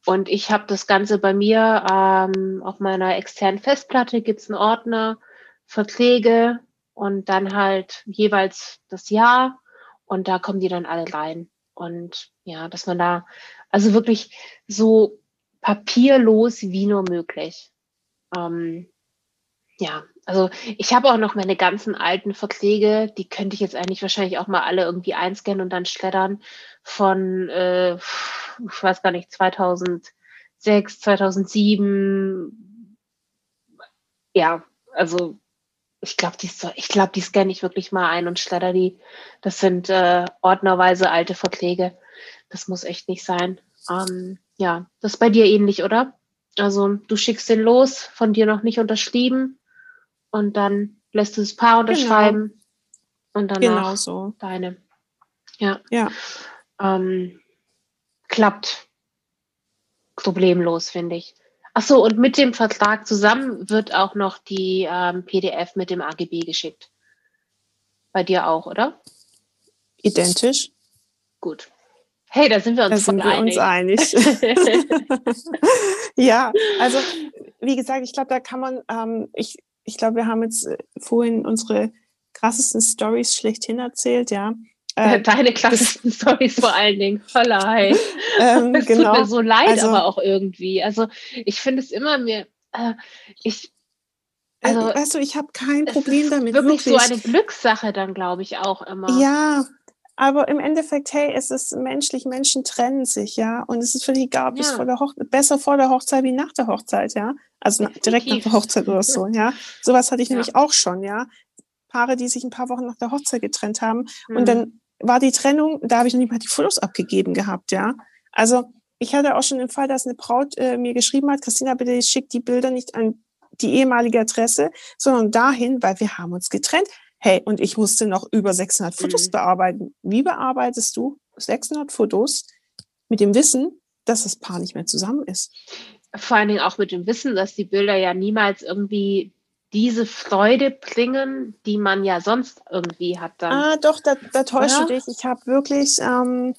Und 0.05 0.29
ich 0.29 0.51
habe 0.51 0.65
das 0.67 0.85
Ganze 0.85 1.17
bei 1.17 1.33
mir 1.33 1.83
ähm, 1.91 2.61
auf 2.63 2.79
meiner 2.79 3.17
externen 3.17 3.59
Festplatte 3.59 4.21
gibt 4.21 4.39
es 4.39 4.51
einen 4.51 4.59
Ordner, 4.59 5.17
Verträge 5.65 6.59
und 6.93 7.27
dann 7.27 7.55
halt 7.55 8.03
jeweils 8.05 8.81
das 8.87 9.09
Jahr 9.09 9.59
und 10.05 10.27
da 10.27 10.37
kommen 10.37 10.59
die 10.59 10.69
dann 10.69 10.85
alle 10.85 11.11
rein. 11.11 11.49
Und 11.73 12.31
ja, 12.43 12.67
dass 12.69 12.85
man 12.85 12.99
da 12.99 13.25
also 13.69 13.93
wirklich 13.93 14.61
so 14.67 15.19
papierlos 15.59 16.61
wie 16.61 16.85
nur 16.85 17.01
möglich. 17.01 17.71
Ähm, 18.37 18.91
ja, 19.79 20.03
also 20.25 20.49
ich 20.77 20.93
habe 20.93 21.11
auch 21.11 21.17
noch 21.17 21.35
meine 21.35 21.55
ganzen 21.55 21.95
alten 21.95 22.33
Verträge, 22.33 23.11
die 23.17 23.27
könnte 23.27 23.55
ich 23.55 23.59
jetzt 23.59 23.75
eigentlich 23.75 24.01
wahrscheinlich 24.01 24.37
auch 24.37 24.47
mal 24.47 24.61
alle 24.61 24.83
irgendwie 24.83 25.13
einscannen 25.13 25.61
und 25.61 25.69
dann 25.69 25.85
schleddern 25.85 26.41
von, 26.81 27.49
äh, 27.49 27.95
ich 27.95 28.81
weiß 28.81 29.01
gar 29.01 29.11
nicht, 29.11 29.31
2006, 29.31 30.99
2007. 30.99 32.97
Ja, 34.33 34.63
also 34.93 35.37
ich 35.99 36.15
glaube, 36.17 36.37
die, 36.37 36.49
ich 36.75 36.87
glaub, 36.87 37.11
die 37.13 37.21
scanne 37.21 37.51
ich 37.51 37.63
wirklich 37.63 37.91
mal 37.91 38.09
ein 38.09 38.27
und 38.27 38.39
schledder 38.39 38.71
die. 38.73 38.99
Das 39.41 39.59
sind 39.59 39.89
äh, 39.89 40.25
ordnerweise 40.41 41.11
alte 41.11 41.35
Verträge. 41.35 41.97
Das 42.49 42.67
muss 42.67 42.83
echt 42.83 43.09
nicht 43.09 43.25
sein. 43.25 43.59
Ähm, 43.89 44.39
ja, 44.57 44.89
das 45.01 45.13
ist 45.13 45.19
bei 45.19 45.29
dir 45.29 45.45
ähnlich, 45.45 45.83
oder? 45.83 46.17
Also 46.57 46.95
du 46.95 47.15
schickst 47.17 47.49
den 47.49 47.61
los, 47.61 47.99
von 47.99 48.31
dir 48.31 48.45
noch 48.45 48.63
nicht 48.63 48.79
unterschrieben 48.79 49.59
und 50.33 50.57
dann 50.57 50.97
lässt 51.11 51.37
du 51.37 51.41
das 51.41 51.55
Paar 51.55 51.79
unterschreiben 51.79 52.49
genau. 52.49 52.59
und 53.33 53.47
dann 53.49 53.61
genau 53.61 53.95
so. 53.95 54.33
deine. 54.39 54.77
Ja. 55.59 55.79
Ja. 55.91 56.11
Ähm, 56.81 57.39
klappt 58.27 58.87
problemlos, 60.15 60.89
finde 60.89 61.17
ich. 61.17 61.35
Ach 61.75 61.83
so, 61.83 62.03
und 62.03 62.17
mit 62.17 62.37
dem 62.37 62.55
Vertrag 62.55 63.05
zusammen 63.05 63.69
wird 63.69 63.93
auch 63.93 64.15
noch 64.15 64.39
die 64.39 64.87
ähm, 64.89 65.23
PDF 65.23 65.75
mit 65.75 65.91
dem 65.91 66.01
AGB 66.01 66.39
geschickt. 66.39 66.89
Bei 68.11 68.23
dir 68.23 68.47
auch, 68.47 68.65
oder? 68.65 68.99
Identisch. 69.97 70.71
Gut. 71.41 71.69
Hey, 72.29 72.49
da 72.49 72.59
sind 72.59 72.77
wir 72.77 72.85
uns, 72.85 72.91
da 72.91 72.97
sind 72.97 73.17
wir 73.17 73.25
einig. 73.25 73.53
uns 73.53 73.57
einig. 73.59 74.13
ja, 76.15 76.51
also 76.79 76.97
wie 77.61 77.75
gesagt, 77.75 78.03
ich 78.03 78.13
glaube, 78.13 78.29
da 78.29 78.39
kann 78.39 78.59
man, 78.59 78.81
ähm, 78.89 79.29
ich, 79.33 79.57
ich 79.83 79.97
glaube, 79.97 80.17
wir 80.17 80.27
haben 80.27 80.43
jetzt 80.43 80.65
äh, 80.65 80.77
vorhin 80.99 81.45
unsere 81.45 81.91
krassesten 82.33 82.81
Stories 82.81 83.35
schlechthin 83.35 83.79
erzählt, 83.79 84.31
ja. 84.31 84.53
Äh, 84.95 85.21
Deine 85.21 85.53
krassesten 85.53 86.11
Stories 86.11 86.59
vor 86.59 86.73
allen 86.73 86.99
Dingen. 86.99 87.23
Vollei. 87.27 87.95
ähm, 88.39 88.75
es 88.75 88.85
genau. 88.85 89.11
tut 89.11 89.19
mir 89.21 89.25
so 89.25 89.41
leid, 89.41 89.69
also, 89.69 89.89
aber 89.89 90.05
auch 90.05 90.17
irgendwie. 90.17 90.83
Also 90.83 91.07
ich 91.45 91.59
finde 91.59 91.81
es 91.81 91.91
immer 91.91 92.17
mir, 92.17 92.47
äh, 92.73 92.93
ich, 93.43 93.71
äh, 94.61 94.67
also, 94.67 94.81
weißt 94.81 95.15
du, 95.15 95.19
ich 95.19 95.35
habe 95.35 95.47
kein 95.53 95.85
Problem 95.85 96.29
damit. 96.29 96.53
Wirklich, 96.53 96.85
wirklich 96.85 97.01
so 97.01 97.13
eine 97.13 97.21
Glückssache 97.21 97.93
dann, 97.93 98.13
glaube 98.13 98.41
ich, 98.41 98.57
auch 98.57 98.81
immer. 98.81 99.19
Ja, 99.19 99.65
Aber 100.15 100.47
im 100.47 100.59
Endeffekt, 100.59 101.11
hey, 101.11 101.33
es 101.33 101.49
ist 101.49 101.75
menschlich, 101.75 102.25
Menschen 102.25 102.63
trennen 102.63 103.05
sich, 103.05 103.35
ja. 103.35 103.63
Und 103.63 103.79
es 103.79 103.95
ist 103.95 104.05
völlig 104.05 104.25
egal, 104.25 104.51
ob 104.51 104.57
ja. 104.57 104.61
es 104.61 104.71
vor 104.71 104.85
der 104.85 104.99
Hoch 104.99 105.13
besser 105.29 105.57
vor 105.57 105.77
der 105.77 105.89
Hochzeit 105.89 106.23
wie 106.23 106.31
nach 106.31 106.53
der 106.53 106.67
Hochzeit, 106.67 107.13
ja. 107.15 107.33
Also 107.59 107.87
direkt 108.05 108.27
nach 108.27 108.39
der 108.39 108.51
Hochzeit 108.51 108.87
oder 108.87 109.01
so, 109.01 109.27
ja. 109.27 109.53
Sowas 109.81 110.11
hatte 110.11 110.21
ich 110.21 110.29
ja. 110.29 110.35
nämlich 110.35 110.55
auch 110.55 110.71
schon, 110.71 111.01
ja. 111.01 111.25
Paare, 111.89 112.15
die 112.15 112.27
sich 112.27 112.43
ein 112.43 112.51
paar 112.51 112.69
Wochen 112.69 112.85
nach 112.85 112.95
der 112.95 113.11
Hochzeit 113.11 113.41
getrennt 113.41 113.81
haben. 113.81 114.05
Mhm. 114.27 114.37
Und 114.37 114.47
dann 114.47 114.81
war 114.99 115.19
die 115.19 115.31
Trennung, 115.31 115.79
da 115.81 115.99
habe 115.99 116.07
ich 116.07 116.13
noch 116.13 116.19
nicht 116.19 116.31
mal 116.31 116.39
die 116.39 116.47
Fotos 116.47 116.77
abgegeben 116.77 117.33
gehabt, 117.33 117.71
ja. 117.71 117.95
Also 118.31 118.65
ich 118.99 119.15
hatte 119.15 119.35
auch 119.35 119.43
schon 119.43 119.57
den 119.57 119.69
Fall, 119.69 119.87
dass 119.87 120.05
eine 120.05 120.15
Braut 120.15 120.57
äh, 120.57 120.77
mir 120.77 120.93
geschrieben 120.93 121.29
hat, 121.31 121.41
Christina, 121.41 121.73
bitte 121.73 122.01
schick 122.01 122.29
die 122.29 122.39
Bilder 122.39 122.71
nicht 122.71 122.95
an 122.95 123.23
die 123.61 123.73
ehemalige 123.73 124.19
Adresse, 124.19 124.71
sondern 124.97 125.31
dahin, 125.31 125.81
weil 125.83 125.99
wir 125.99 126.17
haben 126.17 126.33
uns 126.33 126.49
getrennt. 126.49 126.87
Hey, 127.25 127.41
und 127.45 127.61
ich 127.61 127.77
musste 127.77 128.05
noch 128.05 128.27
über 128.33 128.53
600 128.53 128.93
Fotos 128.93 129.27
mhm. 129.27 129.31
bearbeiten. 129.31 129.95
Wie 130.01 130.23
bearbeitest 130.23 130.97
du 130.97 131.21
600 131.37 131.89
Fotos 131.89 132.47
mit 133.07 133.21
dem 133.21 133.33
Wissen, 133.33 133.79
dass 134.03 134.23
das 134.23 134.35
Paar 134.35 134.59
nicht 134.59 134.75
mehr 134.75 134.85
zusammen 134.85 135.23
ist? 135.25 135.53
Vor 136.13 136.35
allen 136.35 136.49
Dingen 136.49 136.59
auch 136.59 136.77
mit 136.77 136.91
dem 136.91 137.07
Wissen, 137.07 137.33
dass 137.33 137.55
die 137.55 137.63
Bilder 137.63 137.95
ja 137.95 138.13
niemals 138.13 138.61
irgendwie 138.61 139.31
diese 139.71 140.05
Freude 140.05 140.69
bringen, 140.69 141.57
die 141.65 141.77
man 141.77 142.03
ja 142.03 142.19
sonst 142.19 142.61
irgendwie 142.69 143.17
hat. 143.17 143.31
Dann. 143.37 143.53
Ah, 143.53 143.77
doch, 143.77 144.01
da, 144.01 144.15
da 144.33 144.43
täuscht 144.43 144.81
du 144.81 144.87
dich. 144.87 145.07
Ich 145.07 145.23
habe 145.23 145.45
wirklich, 145.45 145.99
ähm, 146.01 146.55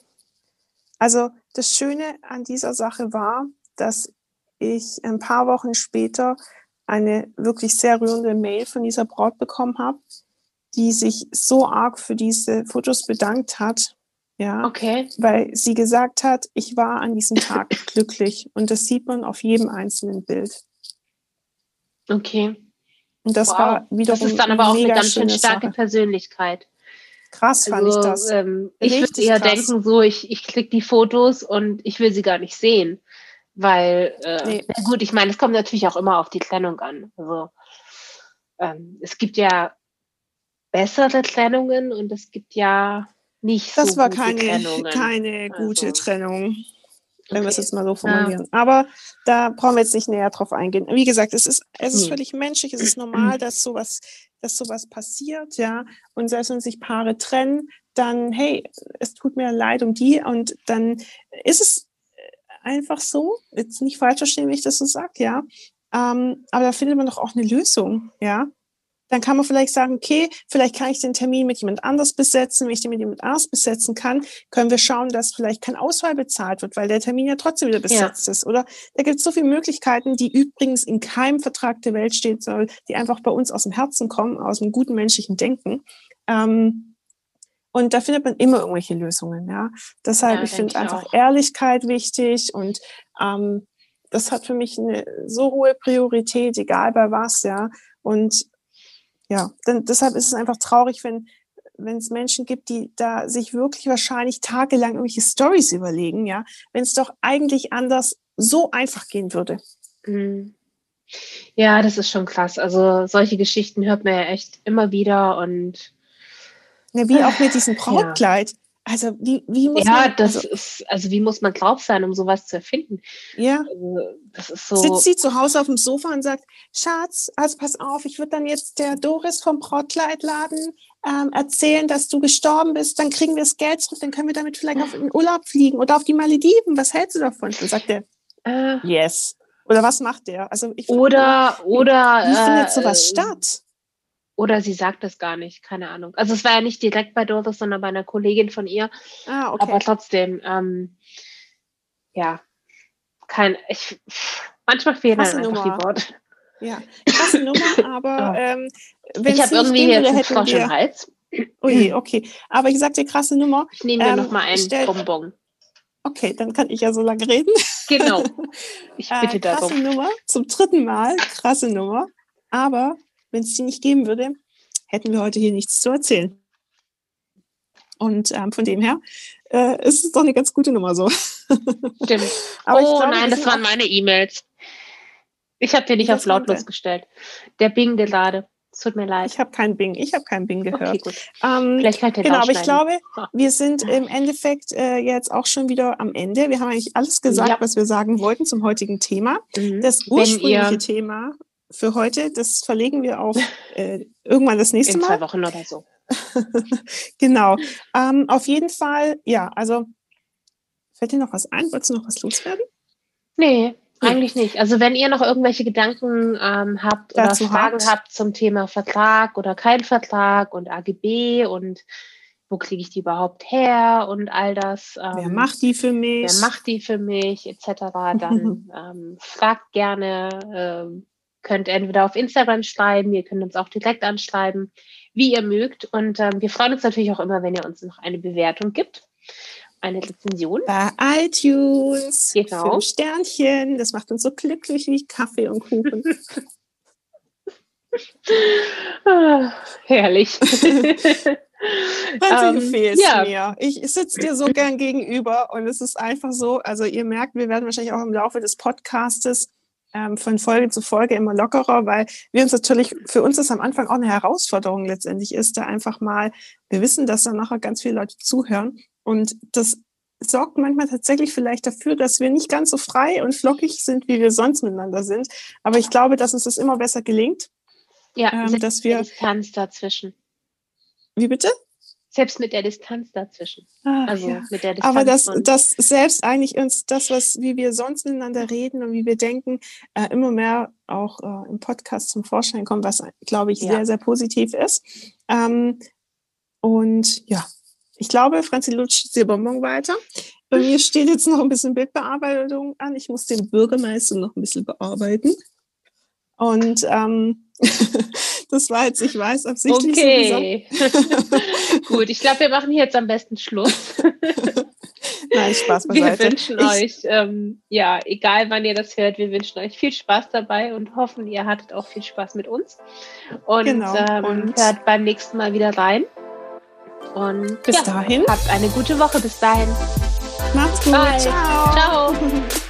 also 0.99 1.29
das 1.53 1.77
Schöne 1.77 2.15
an 2.23 2.43
dieser 2.43 2.73
Sache 2.73 3.13
war, 3.13 3.45
dass 3.77 4.11
ich 4.59 4.99
ein 5.03 5.19
paar 5.19 5.47
Wochen 5.47 5.75
später 5.75 6.39
eine 6.87 7.31
wirklich 7.37 7.77
sehr 7.77 8.01
rührende 8.01 8.35
Mail 8.35 8.65
von 8.65 8.83
dieser 8.83 9.05
Braut 9.05 9.37
bekommen 9.37 9.77
habe, 9.77 9.99
die 10.77 10.93
sich 10.93 11.27
so 11.33 11.67
arg 11.67 11.99
für 11.99 12.17
diese 12.17 12.65
Fotos 12.67 13.07
bedankt 13.07 13.59
hat. 13.59 13.97
Ja, 14.37 14.67
okay. 14.67 15.09
weil 15.19 15.55
sie 15.55 15.75
gesagt 15.75 16.25
hat, 16.25 16.47
ich 16.55 16.77
war 16.77 17.01
an 17.01 17.15
diesem 17.15 17.37
Tag 17.37 17.69
glücklich 17.87 18.51
und 18.55 18.71
das 18.71 18.87
sieht 18.87 19.07
man 19.07 19.23
auf 19.23 19.45
jedem 19.45 19.69
einzelnen 19.69 20.25
Bild. 20.25 20.65
Okay. 22.09 22.57
Und 23.23 23.37
das 23.37 23.51
wow. 23.51 23.59
war 23.59 23.87
wiederum. 23.91 24.21
Das 24.21 24.29
ist 24.29 24.39
dann 24.39 24.51
aber 24.51 24.69
auch 24.69 24.77
eine 24.77 24.89
ganz 24.89 25.13
schön 25.13 25.31
starke 25.31 25.69
Sache. 25.69 25.75
Persönlichkeit. 25.75 26.67
Krass 27.31 27.67
fand 27.69 27.87
also, 27.87 27.99
ich 27.99 28.05
das. 28.05 28.31
Ähm, 28.31 28.71
ich 28.79 29.01
würde 29.01 29.23
eher 29.23 29.41
krass. 29.41 29.53
denken, 29.53 29.83
so, 29.83 30.03
ich, 30.03 30.31
ich 30.31 30.45
klicke 30.45 30.71
die 30.71 30.83
Fotos 30.83 31.43
und 31.43 31.81
ich 31.85 32.01
will 32.01 32.13
sie 32.13 32.23
gar 32.23 32.39
nicht 32.39 32.57
sehen. 32.57 33.01
Weil, 33.55 34.15
äh, 34.25 34.47
nee. 34.47 34.65
na 34.67 34.85
gut, 34.85 35.01
ich 35.01 35.13
meine, 35.13 35.31
es 35.31 35.39
kommt 35.39 35.55
natürlich 35.55 35.87
auch 35.87 35.97
immer 35.97 36.19
auf 36.19 36.29
die 36.29 36.41
Trennung 36.41 36.81
an. 36.81 37.13
Also, 37.17 37.49
ähm, 38.59 38.99
es 39.01 39.17
gibt 39.17 39.37
ja 39.37 39.73
bessere 40.75 41.23
Trennungen 41.23 41.93
und 41.93 42.11
es 42.11 42.33
gibt 42.33 42.57
ja 42.57 43.09
nicht 43.43 43.79
das 43.79 43.93
so 43.93 43.97
war 43.97 44.11
keine, 44.11 44.41
Trennungen. 44.41 44.93
keine 44.93 45.49
gute 45.51 45.87
also. 45.87 46.03
Trennung 46.03 46.57
wenn 47.31 47.39
okay. 47.39 47.45
wir 47.47 47.49
es 47.49 47.57
jetzt 47.57 47.73
mal 47.73 47.85
so 47.85 47.95
formulieren. 47.95 48.43
Ja. 48.53 48.61
Aber 48.61 48.87
da 49.25 49.49
brauchen 49.49 49.77
wir 49.77 49.83
jetzt 49.83 49.95
nicht 49.95 50.09
näher 50.09 50.29
drauf 50.29 50.53
eingehen. 50.53 50.87
Wie 50.89 51.07
gesagt, 51.07 51.33
es 51.33 51.47
ist, 51.47 51.63
es 51.79 51.95
ist 51.95 52.09
völlig 52.09 52.35
menschlich, 52.35 52.75
es 52.75 52.83
ist 52.83 52.99
normal, 52.99 53.39
dass 53.39 53.63
sowas, 53.63 54.01
dass 54.43 54.59
sowas 54.59 54.87
passiert, 54.87 55.57
ja. 55.57 55.87
Und 56.13 56.29
selbst 56.29 56.51
wenn 56.51 56.61
sich 56.61 56.81
Paare 56.81 57.17
trennen, 57.17 57.71
dann, 57.95 58.31
hey, 58.31 58.63
es 59.01 59.15
tut 59.15 59.37
mir 59.37 59.53
leid 59.53 59.83
um 59.83 59.95
die 59.95 60.21
und 60.23 60.55
dann 60.67 61.03
ist 61.45 61.63
es 61.63 61.89
einfach 62.63 63.01
so, 63.01 63.39
jetzt 63.53 63.81
nicht 63.81 63.97
falsch 63.97 64.19
verstehen, 64.19 64.51
wie 64.51 64.55
ich 64.55 64.63
das 64.63 64.77
so 64.77 64.85
sage, 64.85 65.13
ja. 65.17 65.45
Ähm, 65.95 66.45
aber 66.51 66.65
da 66.65 66.73
findet 66.73 66.99
man 66.99 67.07
doch 67.07 67.17
auch 67.17 67.35
eine 67.35 67.47
Lösung, 67.47 68.11
ja 68.21 68.49
dann 69.15 69.21
kann 69.21 69.37
man 69.37 69.47
vielleicht 69.47 69.73
sagen, 69.73 69.95
okay, 69.95 70.29
vielleicht 70.49 70.75
kann 70.75 70.91
ich 70.91 71.01
den 71.01 71.13
Termin 71.13 71.47
mit 71.47 71.61
jemand 71.61 71.85
anders 71.85 72.15
besetzen. 72.15 72.67
Wenn 72.67 72.75
ich 72.75 72.81
den 72.81 72.91
mit 72.91 72.99
jemand 72.99 73.23
anders 73.23 73.47
besetzen 73.47 73.95
kann, 73.95 74.27
können 74.51 74.71
wir 74.71 74.79
schauen, 74.79 75.09
dass 75.09 75.33
vielleicht 75.33 75.63
kein 75.63 75.77
Auswahl 75.77 76.17
bezahlt 76.17 76.63
wird, 76.63 76.75
weil 76.75 76.89
der 76.89 76.99
Termin 76.99 77.27
ja 77.27 77.37
trotzdem 77.37 77.69
wieder 77.69 77.79
besetzt 77.79 78.27
ja. 78.27 78.33
ist. 78.33 78.45
Oder 78.45 78.65
da 78.95 79.05
gibt 79.05 79.19
es 79.19 79.25
so 79.25 79.31
viele 79.31 79.47
Möglichkeiten, 79.47 80.17
die 80.17 80.33
übrigens 80.33 80.83
in 80.83 80.99
keinem 80.99 81.39
Vertrag 81.39 81.81
der 81.83 81.95
Welt 81.95 82.13
stehen 82.13 82.41
soll, 82.41 82.67
die 82.89 82.97
einfach 82.97 83.21
bei 83.21 83.31
uns 83.31 83.53
aus 83.53 83.63
dem 83.63 83.71
Herzen 83.71 84.09
kommen, 84.09 84.37
aus 84.37 84.59
dem 84.59 84.73
guten 84.73 84.95
menschlichen 84.95 85.37
Denken. 85.37 85.83
Ähm, 86.27 86.97
und 87.71 87.95
da 87.95 88.01
findet 88.01 88.25
man 88.25 88.35
immer 88.35 88.59
irgendwelche 88.59 88.95
Lösungen. 88.95 89.49
Ja, 89.49 89.71
deshalb 90.05 90.39
ja, 90.39 90.43
ich 90.43 90.51
finde 90.51 90.75
einfach 90.75 91.05
auch. 91.05 91.15
Ehrlichkeit 91.15 91.87
wichtig 91.87 92.53
und 92.53 92.81
ähm, 93.21 93.69
das 94.11 94.33
hat 94.33 94.45
für 94.45 94.55
mich 94.55 94.77
eine 94.77 95.05
so 95.29 95.53
hohe 95.53 95.75
Priorität, 95.75 96.59
egal 96.59 96.91
bei 96.91 97.13
was, 97.13 97.45
ja. 97.45 97.69
Und 98.03 98.53
ja, 99.29 99.51
denn 99.67 99.85
deshalb 99.85 100.15
ist 100.15 100.27
es 100.27 100.35
einfach 100.35 100.57
traurig, 100.57 101.03
wenn 101.05 101.29
wenn 101.77 101.97
es 101.97 102.11
Menschen 102.11 102.47
gibt, 102.47 102.69
die 102.69 102.93
da 102.97 103.29
sich 103.29 103.53
wirklich 103.53 103.87
wahrscheinlich 103.87 104.41
tagelang 104.41 104.93
irgendwelche 104.93 105.21
Stories 105.21 105.73
überlegen, 105.73 106.27
ja, 106.27 106.45
wenn 106.73 106.83
es 106.83 106.95
doch 106.95 107.13
eigentlich 107.21 107.73
anders 107.73 108.17
so 108.37 108.71
einfach 108.71 109.09
gehen 109.09 109.33
würde. 109.33 109.59
Mhm. 110.07 110.55
Ja, 111.55 111.83
das 111.83 111.99
ist 111.99 112.11
schon 112.11 112.25
krass. 112.25 112.59
Also 112.59 113.07
solche 113.07 113.37
Geschichten 113.37 113.85
hört 113.85 114.05
man 114.05 114.15
ja 114.15 114.23
echt 114.23 114.61
immer 114.65 114.91
wieder 114.91 115.39
und 115.39 115.93
ja, 116.93 117.09
wie 117.09 117.23
auch 117.23 117.39
mit 117.39 117.55
diesem 117.55 117.75
Brautkleid. 117.75 118.51
Ja. 118.51 118.57
Also 118.87 119.17
wie, 119.19 119.43
wie 119.49 119.71
muss 119.71 119.85
ja, 119.85 119.93
man... 119.93 120.03
Ja, 120.03 120.09
das 120.11 120.37
also, 120.37 120.49
ist, 120.51 120.85
also 120.89 121.11
wie 121.11 121.21
muss 121.21 121.41
man 121.41 121.55
drauf 121.55 121.83
sein, 121.83 122.05
um 122.05 122.13
sowas 122.13 122.47
zu 122.47 122.57
erfinden? 122.57 123.01
Ja. 123.37 123.61
Also, 123.61 123.99
das 124.33 124.51
ist 124.51 124.69
so... 124.69 124.77
Sitzt 124.77 125.05
sie 125.05 125.17
zu 125.17 125.35
Hause 125.35 125.61
auf 125.61 125.67
dem 125.67 125.79
Sofa 125.79 126.13
und 126.13 126.23
sagt, 126.23 126.45
Schatz, 126.75 127.33
also 127.35 127.57
pass 127.57 127.81
auf, 127.81 128.05
ich 128.05 128.19
würde 128.19 128.31
dann 128.31 128.47
jetzt 128.47 128.79
der 128.79 128.97
Doris 128.97 129.43
vom 129.43 129.59
Brautkleidladen 129.59 130.75
ähm, 131.07 131.31
erzählen, 131.33 131.89
dass 131.89 132.09
du 132.09 132.21
gestorben 132.21 132.75
bist, 132.75 132.99
dann 132.99 133.09
kriegen 133.09 133.37
wir 133.37 133.43
das 133.43 133.57
Geld 133.57 133.81
zurück, 133.81 134.01
dann 134.01 134.11
können 134.11 134.29
wir 134.29 134.35
damit 134.35 134.59
vielleicht 134.59 134.83
auf 134.83 134.93
den 134.93 135.11
Urlaub 135.15 135.49
fliegen 135.49 135.79
oder 135.79 135.97
auf 135.97 136.05
die 136.05 136.15
Malediven. 136.15 136.77
Was 136.77 136.93
hältst 136.93 137.17
du 137.17 137.21
davon? 137.21 137.55
Dann 137.59 137.69
sagt 137.69 137.89
er, 137.89 138.05
äh, 138.45 138.87
yes. 138.87 139.37
Oder 139.67 139.83
was 139.83 140.01
macht 140.01 140.27
der? 140.27 140.53
Also 140.53 140.75
ich 140.77 140.91
oder, 140.91 141.59
oder... 141.65 142.23
Wie, 142.27 142.33
wie 142.33 142.45
findet 142.45 142.71
sowas 142.71 143.03
äh, 143.03 143.09
statt? 143.09 143.64
Oder 144.37 144.61
sie 144.61 144.73
sagt 144.73 145.05
es 145.05 145.19
gar 145.19 145.37
nicht, 145.37 145.63
keine 145.63 145.91
Ahnung. 145.91 146.15
Also 146.17 146.35
es 146.35 146.45
war 146.45 146.53
ja 146.53 146.61
nicht 146.61 146.83
direkt 146.83 147.15
bei 147.15 147.25
Doris, 147.25 147.59
sondern 147.59 147.81
bei 147.81 147.89
einer 147.89 148.03
Kollegin 148.03 148.51
von 148.51 148.67
ihr. 148.67 148.91
Ah, 149.27 149.53
okay. 149.53 149.63
Aber 149.63 149.79
trotzdem, 149.79 150.41
ähm, 150.45 150.97
ja, 152.15 152.41
kein, 153.29 153.57
ich, 153.69 154.01
manchmal 154.67 154.97
fehlen 154.97 155.19
dann 155.19 155.27
einfach 155.27 155.43
Nummer. 155.43 155.63
die 155.63 155.85
Worte. 155.85 156.03
Ja, 156.61 156.83
krasse 157.07 157.43
Nummer, 157.45 157.61
aber 157.85 158.33
oh. 158.33 158.39
ähm, 158.39 158.69
wenn 159.17 159.35
ich 159.35 159.43
habe 159.43 159.55
irgendwie 159.55 159.89
jetzt 159.89 160.07
einen 160.07 160.25
Frosch 160.25 160.53
im 160.53 160.69
Hals. 160.69 161.13
Ui, 161.63 161.93
okay. 161.93 162.29
Aber 162.49 162.69
ich 162.69 162.79
sag 162.79 162.95
dir 162.95 163.05
krasse 163.05 163.37
Nummer. 163.37 163.67
Ich 163.73 163.85
nehme 163.85 164.05
mir 164.05 164.11
ähm, 164.11 164.17
nochmal 164.17 164.43
einen 164.43 164.59
stell, 164.59 164.87
Bonbon. 164.87 165.33
Okay, 166.05 166.35
dann 166.35 166.53
kann 166.53 166.71
ich 166.71 166.81
ja 166.81 166.93
so 166.93 167.03
lange 167.03 167.27
reden. 167.27 167.53
Genau. 167.89 168.25
Ich 168.97 169.09
bitte 169.09 169.37
äh, 169.37 169.41
krasse 169.41 169.69
darum. 169.69 169.83
Nummer, 169.83 170.09
zum 170.27 170.47
dritten 170.47 170.85
Mal, 170.85 171.17
krasse 171.17 171.69
Nummer. 171.69 172.07
Aber 172.51 172.97
wenn 173.35 173.43
es 173.43 173.55
die 173.55 173.63
nicht 173.63 173.83
geben 173.83 174.07
würde, 174.07 174.31
hätten 174.87 175.13
wir 175.13 175.21
heute 175.21 175.41
hier 175.41 175.53
nichts 175.53 175.81
zu 175.81 175.91
erzählen. 175.91 176.41
Und 177.99 178.33
ähm, 178.33 178.53
von 178.53 178.65
dem 178.65 178.81
her 178.81 179.01
äh, 179.51 179.87
ist 179.87 180.05
es 180.05 180.13
doch 180.13 180.23
eine 180.23 180.35
ganz 180.35 180.55
gute 180.55 180.73
Nummer 180.73 180.95
so. 180.95 181.09
Stimmt. 181.09 182.31
Aber 182.65 182.81
oh 182.81 182.99
glaube, 182.99 183.13
nein, 183.13 183.31
das 183.31 183.45
waren 183.45 183.61
meine 183.61 183.85
E-Mails. 183.85 184.45
Ich 185.59 185.75
habe 185.75 185.87
dir 185.87 185.97
nicht 185.97 186.13
auf 186.13 186.25
lautlos 186.27 186.67
gestellt. 186.67 187.05
Der 187.61 187.69
Bing 187.69 187.97
gerade. 187.97 188.49
Es 188.73 188.81
tut 188.81 188.97
mir 188.97 189.07
leid. 189.07 189.31
Ich 189.31 189.39
habe 189.39 189.53
keinen 189.53 189.77
Bing. 189.77 189.95
Ich 189.95 190.15
habe 190.15 190.25
keinen 190.25 190.49
Bing 190.49 190.65
gehört. 190.65 191.01
Okay, 191.07 191.17
ähm, 191.45 191.79
Vielleicht 191.79 192.01
kann 192.01 192.13
ich 192.17 192.23
Genau, 192.25 192.41
aber 192.41 192.51
ich 192.51 192.63
glaube, 192.63 192.99
wir 193.33 193.53
sind 193.53 193.83
im 193.83 194.09
Endeffekt 194.09 194.73
äh, 194.73 194.97
jetzt 194.97 195.31
auch 195.31 195.47
schon 195.47 195.69
wieder 195.69 196.01
am 196.01 196.13
Ende. 196.13 196.51
Wir 196.51 196.59
haben 196.59 196.71
eigentlich 196.71 196.97
alles 196.97 197.21
gesagt, 197.21 197.49
ja. 197.49 197.57
was 197.61 197.77
wir 197.77 197.87
sagen 197.87 198.19
wollten 198.19 198.45
zum 198.45 198.65
heutigen 198.65 198.99
Thema. 198.99 199.39
Mhm. 199.57 199.81
Das 199.81 200.09
ursprüngliche 200.09 200.79
Thema 200.79 201.35
für 201.75 201.95
heute. 201.95 202.31
Das 202.33 202.61
verlegen 202.65 203.03
wir 203.03 203.21
auf 203.21 203.37
äh, 203.75 204.07
irgendwann 204.25 204.59
das 204.59 204.73
nächste 204.73 204.95
In 204.95 205.01
Mal. 205.01 205.07
In 205.07 205.19
zwei 205.19 205.21
Wochen 205.21 205.45
oder 205.45 205.65
so. 205.65 205.85
genau. 207.19 207.57
Ähm, 207.95 208.27
auf 208.29 208.47
jeden 208.47 208.69
Fall, 208.69 209.21
ja, 209.25 209.49
also 209.55 209.87
fällt 210.93 211.13
dir 211.13 211.19
noch 211.19 211.33
was 211.33 211.51
ein? 211.51 211.71
Wolltest 211.73 211.91
du 211.91 211.95
noch 211.95 212.07
was 212.07 212.21
loswerden? 212.23 212.65
Nee, 213.37 213.75
eigentlich 214.01 214.35
nicht. 214.35 214.59
Also 214.59 214.81
wenn 214.81 214.95
ihr 214.95 215.09
noch 215.09 215.23
irgendwelche 215.23 215.65
Gedanken 215.65 216.39
ähm, 216.41 216.83
habt 216.83 217.15
oder 217.15 217.29
Dazu 217.29 217.47
Fragen 217.47 217.79
habt. 217.81 217.91
habt 217.91 218.13
zum 218.13 218.35
Thema 218.35 218.67
Vertrag 218.69 219.39
oder 219.39 219.55
kein 219.55 219.83
Vertrag 219.83 220.53
und 220.55 220.69
AGB 220.71 221.47
und 221.47 221.81
wo 222.51 222.59
kriege 222.59 222.83
ich 222.83 222.91
die 222.91 223.01
überhaupt 223.01 223.51
her 223.51 224.07
und 224.09 224.29
all 224.29 224.55
das. 224.55 224.99
Ähm, 225.03 225.13
wer 225.17 225.29
macht 225.31 225.63
die 225.63 225.75
für 225.75 225.93
mich? 225.93 226.31
Wer 226.31 226.41
macht 226.41 226.67
die 226.67 226.81
für 226.81 226.99
mich, 226.99 227.47
etc. 227.47 227.91
Dann 228.19 228.71
ähm, 228.77 229.17
fragt 229.21 229.73
gerne. 229.73 230.29
Ähm, 230.55 231.07
könnt 231.45 231.69
entweder 231.69 232.05
auf 232.05 232.17
Instagram 232.17 232.65
schreiben, 232.65 233.15
ihr 233.15 233.23
könnt 233.23 233.45
uns 233.45 233.55
auch 233.55 233.69
direkt 233.69 234.03
anschreiben, 234.03 234.73
wie 235.13 235.33
ihr 235.33 235.43
mögt. 235.43 235.85
Und 235.85 236.19
ähm, 236.19 236.41
wir 236.41 236.51
freuen 236.51 236.73
uns 236.73 236.83
natürlich 236.83 237.13
auch 237.13 237.21
immer, 237.21 237.45
wenn 237.45 237.55
ihr 237.55 237.65
uns 237.65 237.83
noch 237.83 237.99
eine 237.99 238.19
Bewertung 238.19 238.73
gibt. 238.73 239.05
Eine 239.81 240.03
Rezension. 240.03 240.63
Bei 240.67 240.91
iTunes. 240.99 242.33
Genau. 242.35 242.73
Fünf 242.73 242.85
Sternchen. 242.85 243.79
Das 243.79 243.93
macht 243.93 244.11
uns 244.11 244.23
so 244.23 244.33
glücklich 244.33 244.87
wie 244.87 245.07
Kaffee 245.07 245.49
und 245.49 245.61
Kuchen. 245.61 246.03
ah, 249.05 249.53
herrlich. 249.85 250.31
Franzi, 252.21 252.59
ähm, 252.59 252.61
fehlst 252.61 253.03
ja. 253.03 253.25
mir. 253.25 253.57
Ich 253.59 253.81
sitze 253.93 254.21
dir 254.21 254.35
so 254.35 254.47
gern 254.47 254.79
gegenüber 254.79 255.51
und 255.53 255.67
es 255.67 255.81
ist 255.81 255.99
einfach 255.99 256.33
so, 256.33 256.59
also 256.59 256.85
ihr 256.85 257.05
merkt, 257.05 257.35
wir 257.35 257.49
werden 257.49 257.65
wahrscheinlich 257.65 257.93
auch 257.93 258.03
im 258.03 258.13
Laufe 258.13 258.41
des 258.41 258.57
Podcastes 258.57 259.54
ähm, 259.95 260.17
von 260.17 260.39
Folge 260.39 260.69
zu 260.69 260.83
Folge 260.83 261.15
immer 261.15 261.35
lockerer, 261.35 261.87
weil 261.87 262.07
wir 262.33 262.43
uns 262.43 262.53
natürlich, 262.53 262.95
für 263.07 263.23
uns 263.23 263.39
ist 263.39 263.51
am 263.51 263.61
Anfang 263.61 263.87
auch 263.87 263.95
eine 263.95 264.09
Herausforderung 264.09 264.85
letztendlich 264.85 265.35
ist, 265.35 265.57
da 265.57 265.63
einfach 265.63 266.01
mal, 266.01 266.33
wir 266.69 266.81
wissen, 266.81 267.07
dass 267.07 267.23
da 267.23 267.33
nachher 267.33 267.59
ganz 267.59 267.83
viele 267.83 267.95
Leute 267.95 268.17
zuhören 268.19 268.79
und 269.05 269.37
das 269.53 269.79
sorgt 270.21 270.59
manchmal 270.59 270.89
tatsächlich 270.89 271.33
vielleicht 271.33 271.67
dafür, 271.67 271.97
dass 271.97 272.21
wir 272.21 272.31
nicht 272.31 272.49
ganz 272.49 272.71
so 272.71 272.77
frei 272.77 273.23
und 273.23 273.35
flockig 273.35 273.85
sind, 273.85 274.09
wie 274.09 274.21
wir 274.21 274.31
sonst 274.31 274.63
miteinander 274.63 275.03
sind. 275.03 275.29
Aber 275.63 275.79
ich 275.79 275.91
glaube, 275.91 276.17
dass 276.17 276.35
uns 276.35 276.45
das 276.45 276.57
immer 276.57 276.79
besser 276.79 277.03
gelingt. 277.03 277.51
Ja, 278.17 278.33
ähm, 278.33 278.59
dass 278.59 278.85
wir 278.85 278.99
Distanz 278.99 279.53
dazwischen. 279.53 280.15
Wie 281.17 281.29
bitte? 281.29 281.49
Selbst 282.15 282.39
mit 282.39 282.53
der 282.53 282.63
Distanz 282.63 283.11
dazwischen. 283.11 283.67
Ah, 283.83 284.05
also 284.05 284.29
ja. 284.29 284.43
mit 284.49 284.63
der 284.63 284.75
Distanz. 284.75 284.97
Aber 284.97 285.05
dass 285.05 285.29
das 285.43 285.71
selbst 285.71 286.23
eigentlich 286.23 286.57
uns 286.57 286.87
das, 286.87 287.11
was 287.11 287.41
wie 287.41 287.57
wir 287.57 287.73
sonst 287.73 288.05
miteinander 288.07 288.49
reden 288.51 288.85
und 288.85 288.93
wie 288.93 289.05
wir 289.05 289.17
denken, 289.17 289.59
äh, 289.95 290.13
immer 290.13 290.31
mehr 290.31 290.73
auch 290.87 291.19
äh, 291.21 291.51
im 291.51 291.59
Podcast 291.59 292.11
zum 292.11 292.23
Vorschein 292.23 292.65
kommt, 292.65 292.85
was 292.85 293.03
glaube 293.27 293.51
ich 293.51 293.63
ja. 293.63 293.73
sehr, 293.73 293.87
sehr 293.87 293.99
positiv 293.99 294.55
ist. 294.55 294.85
Ähm, 295.27 295.81
und 296.61 297.29
ja, 297.29 297.45
ich 297.97 298.07
glaube, 298.07 298.45
Franzi 298.45 298.71
lutscht 298.71 299.17
ihr 299.17 299.27
Bonbon 299.27 299.61
weiter. 299.61 299.97
Bei 300.51 300.59
mir 300.59 300.79
steht 300.79 301.09
jetzt 301.09 301.27
noch 301.27 301.41
ein 301.41 301.49
bisschen 301.49 301.75
Bildbearbeitung 301.75 302.77
an. 302.79 302.95
Ich 302.95 303.09
muss 303.09 303.27
den 303.27 303.51
Bürgermeister 303.51 304.15
noch 304.15 304.37
ein 304.37 304.41
bisschen 304.41 304.65
bearbeiten. 304.65 305.35
Und 306.37 306.87
ähm, 306.89 307.51
das 308.49 308.71
war 308.71 308.87
jetzt, 308.87 309.03
ich 309.03 309.17
weiß, 309.17 309.47
absichtlich 309.47 309.97
okay. 309.97 310.67
so 310.71 311.39
Gut, 311.97 312.11
ich 312.11 312.21
glaube, 312.21 312.41
wir 312.41 312.49
machen 312.49 312.71
hier 312.71 312.85
jetzt 312.85 312.97
am 312.97 313.07
besten 313.07 313.37
Schluss. 313.37 313.95
Nein, 315.35 315.55
Spaß 315.55 315.89
beiseite. 315.89 316.19
Wir 316.19 316.31
wünschen 316.31 316.59
ich, 316.59 316.67
euch, 316.67 316.99
ähm, 317.05 317.63
ja, 317.69 318.01
egal 318.05 318.51
wann 318.51 318.65
ihr 318.65 318.75
das 318.75 318.97
hört, 318.97 319.19
wir 319.19 319.31
wünschen 319.31 319.59
euch 319.59 319.77
viel 319.77 319.93
Spaß 319.93 320.31
dabei 320.33 320.75
und 320.75 320.97
hoffen, 320.97 321.27
ihr 321.27 321.45
hattet 321.45 321.73
auch 321.73 321.87
viel 321.87 322.03
Spaß 322.03 322.35
mit 322.35 322.49
uns. 322.49 322.79
Und, 323.47 323.65
genau, 323.65 323.95
ähm, 323.97 324.25
und 324.25 324.59
hört 324.59 324.85
beim 324.85 325.05
nächsten 325.05 325.37
Mal 325.37 325.53
wieder 325.53 325.77
rein. 325.77 326.05
Und 327.15 327.63
bis 327.63 327.77
ja, 327.77 327.83
dahin. 327.83 328.25
Habt 328.29 328.49
eine 328.51 328.69
gute 328.69 328.99
Woche 328.99 329.21
bis 329.21 329.39
dahin. 329.39 329.69
Macht's 330.55 330.85
gut. 330.85 330.93
Bye. 330.93 331.19
Ciao. 331.19 331.73
Ciao. 331.73 332.15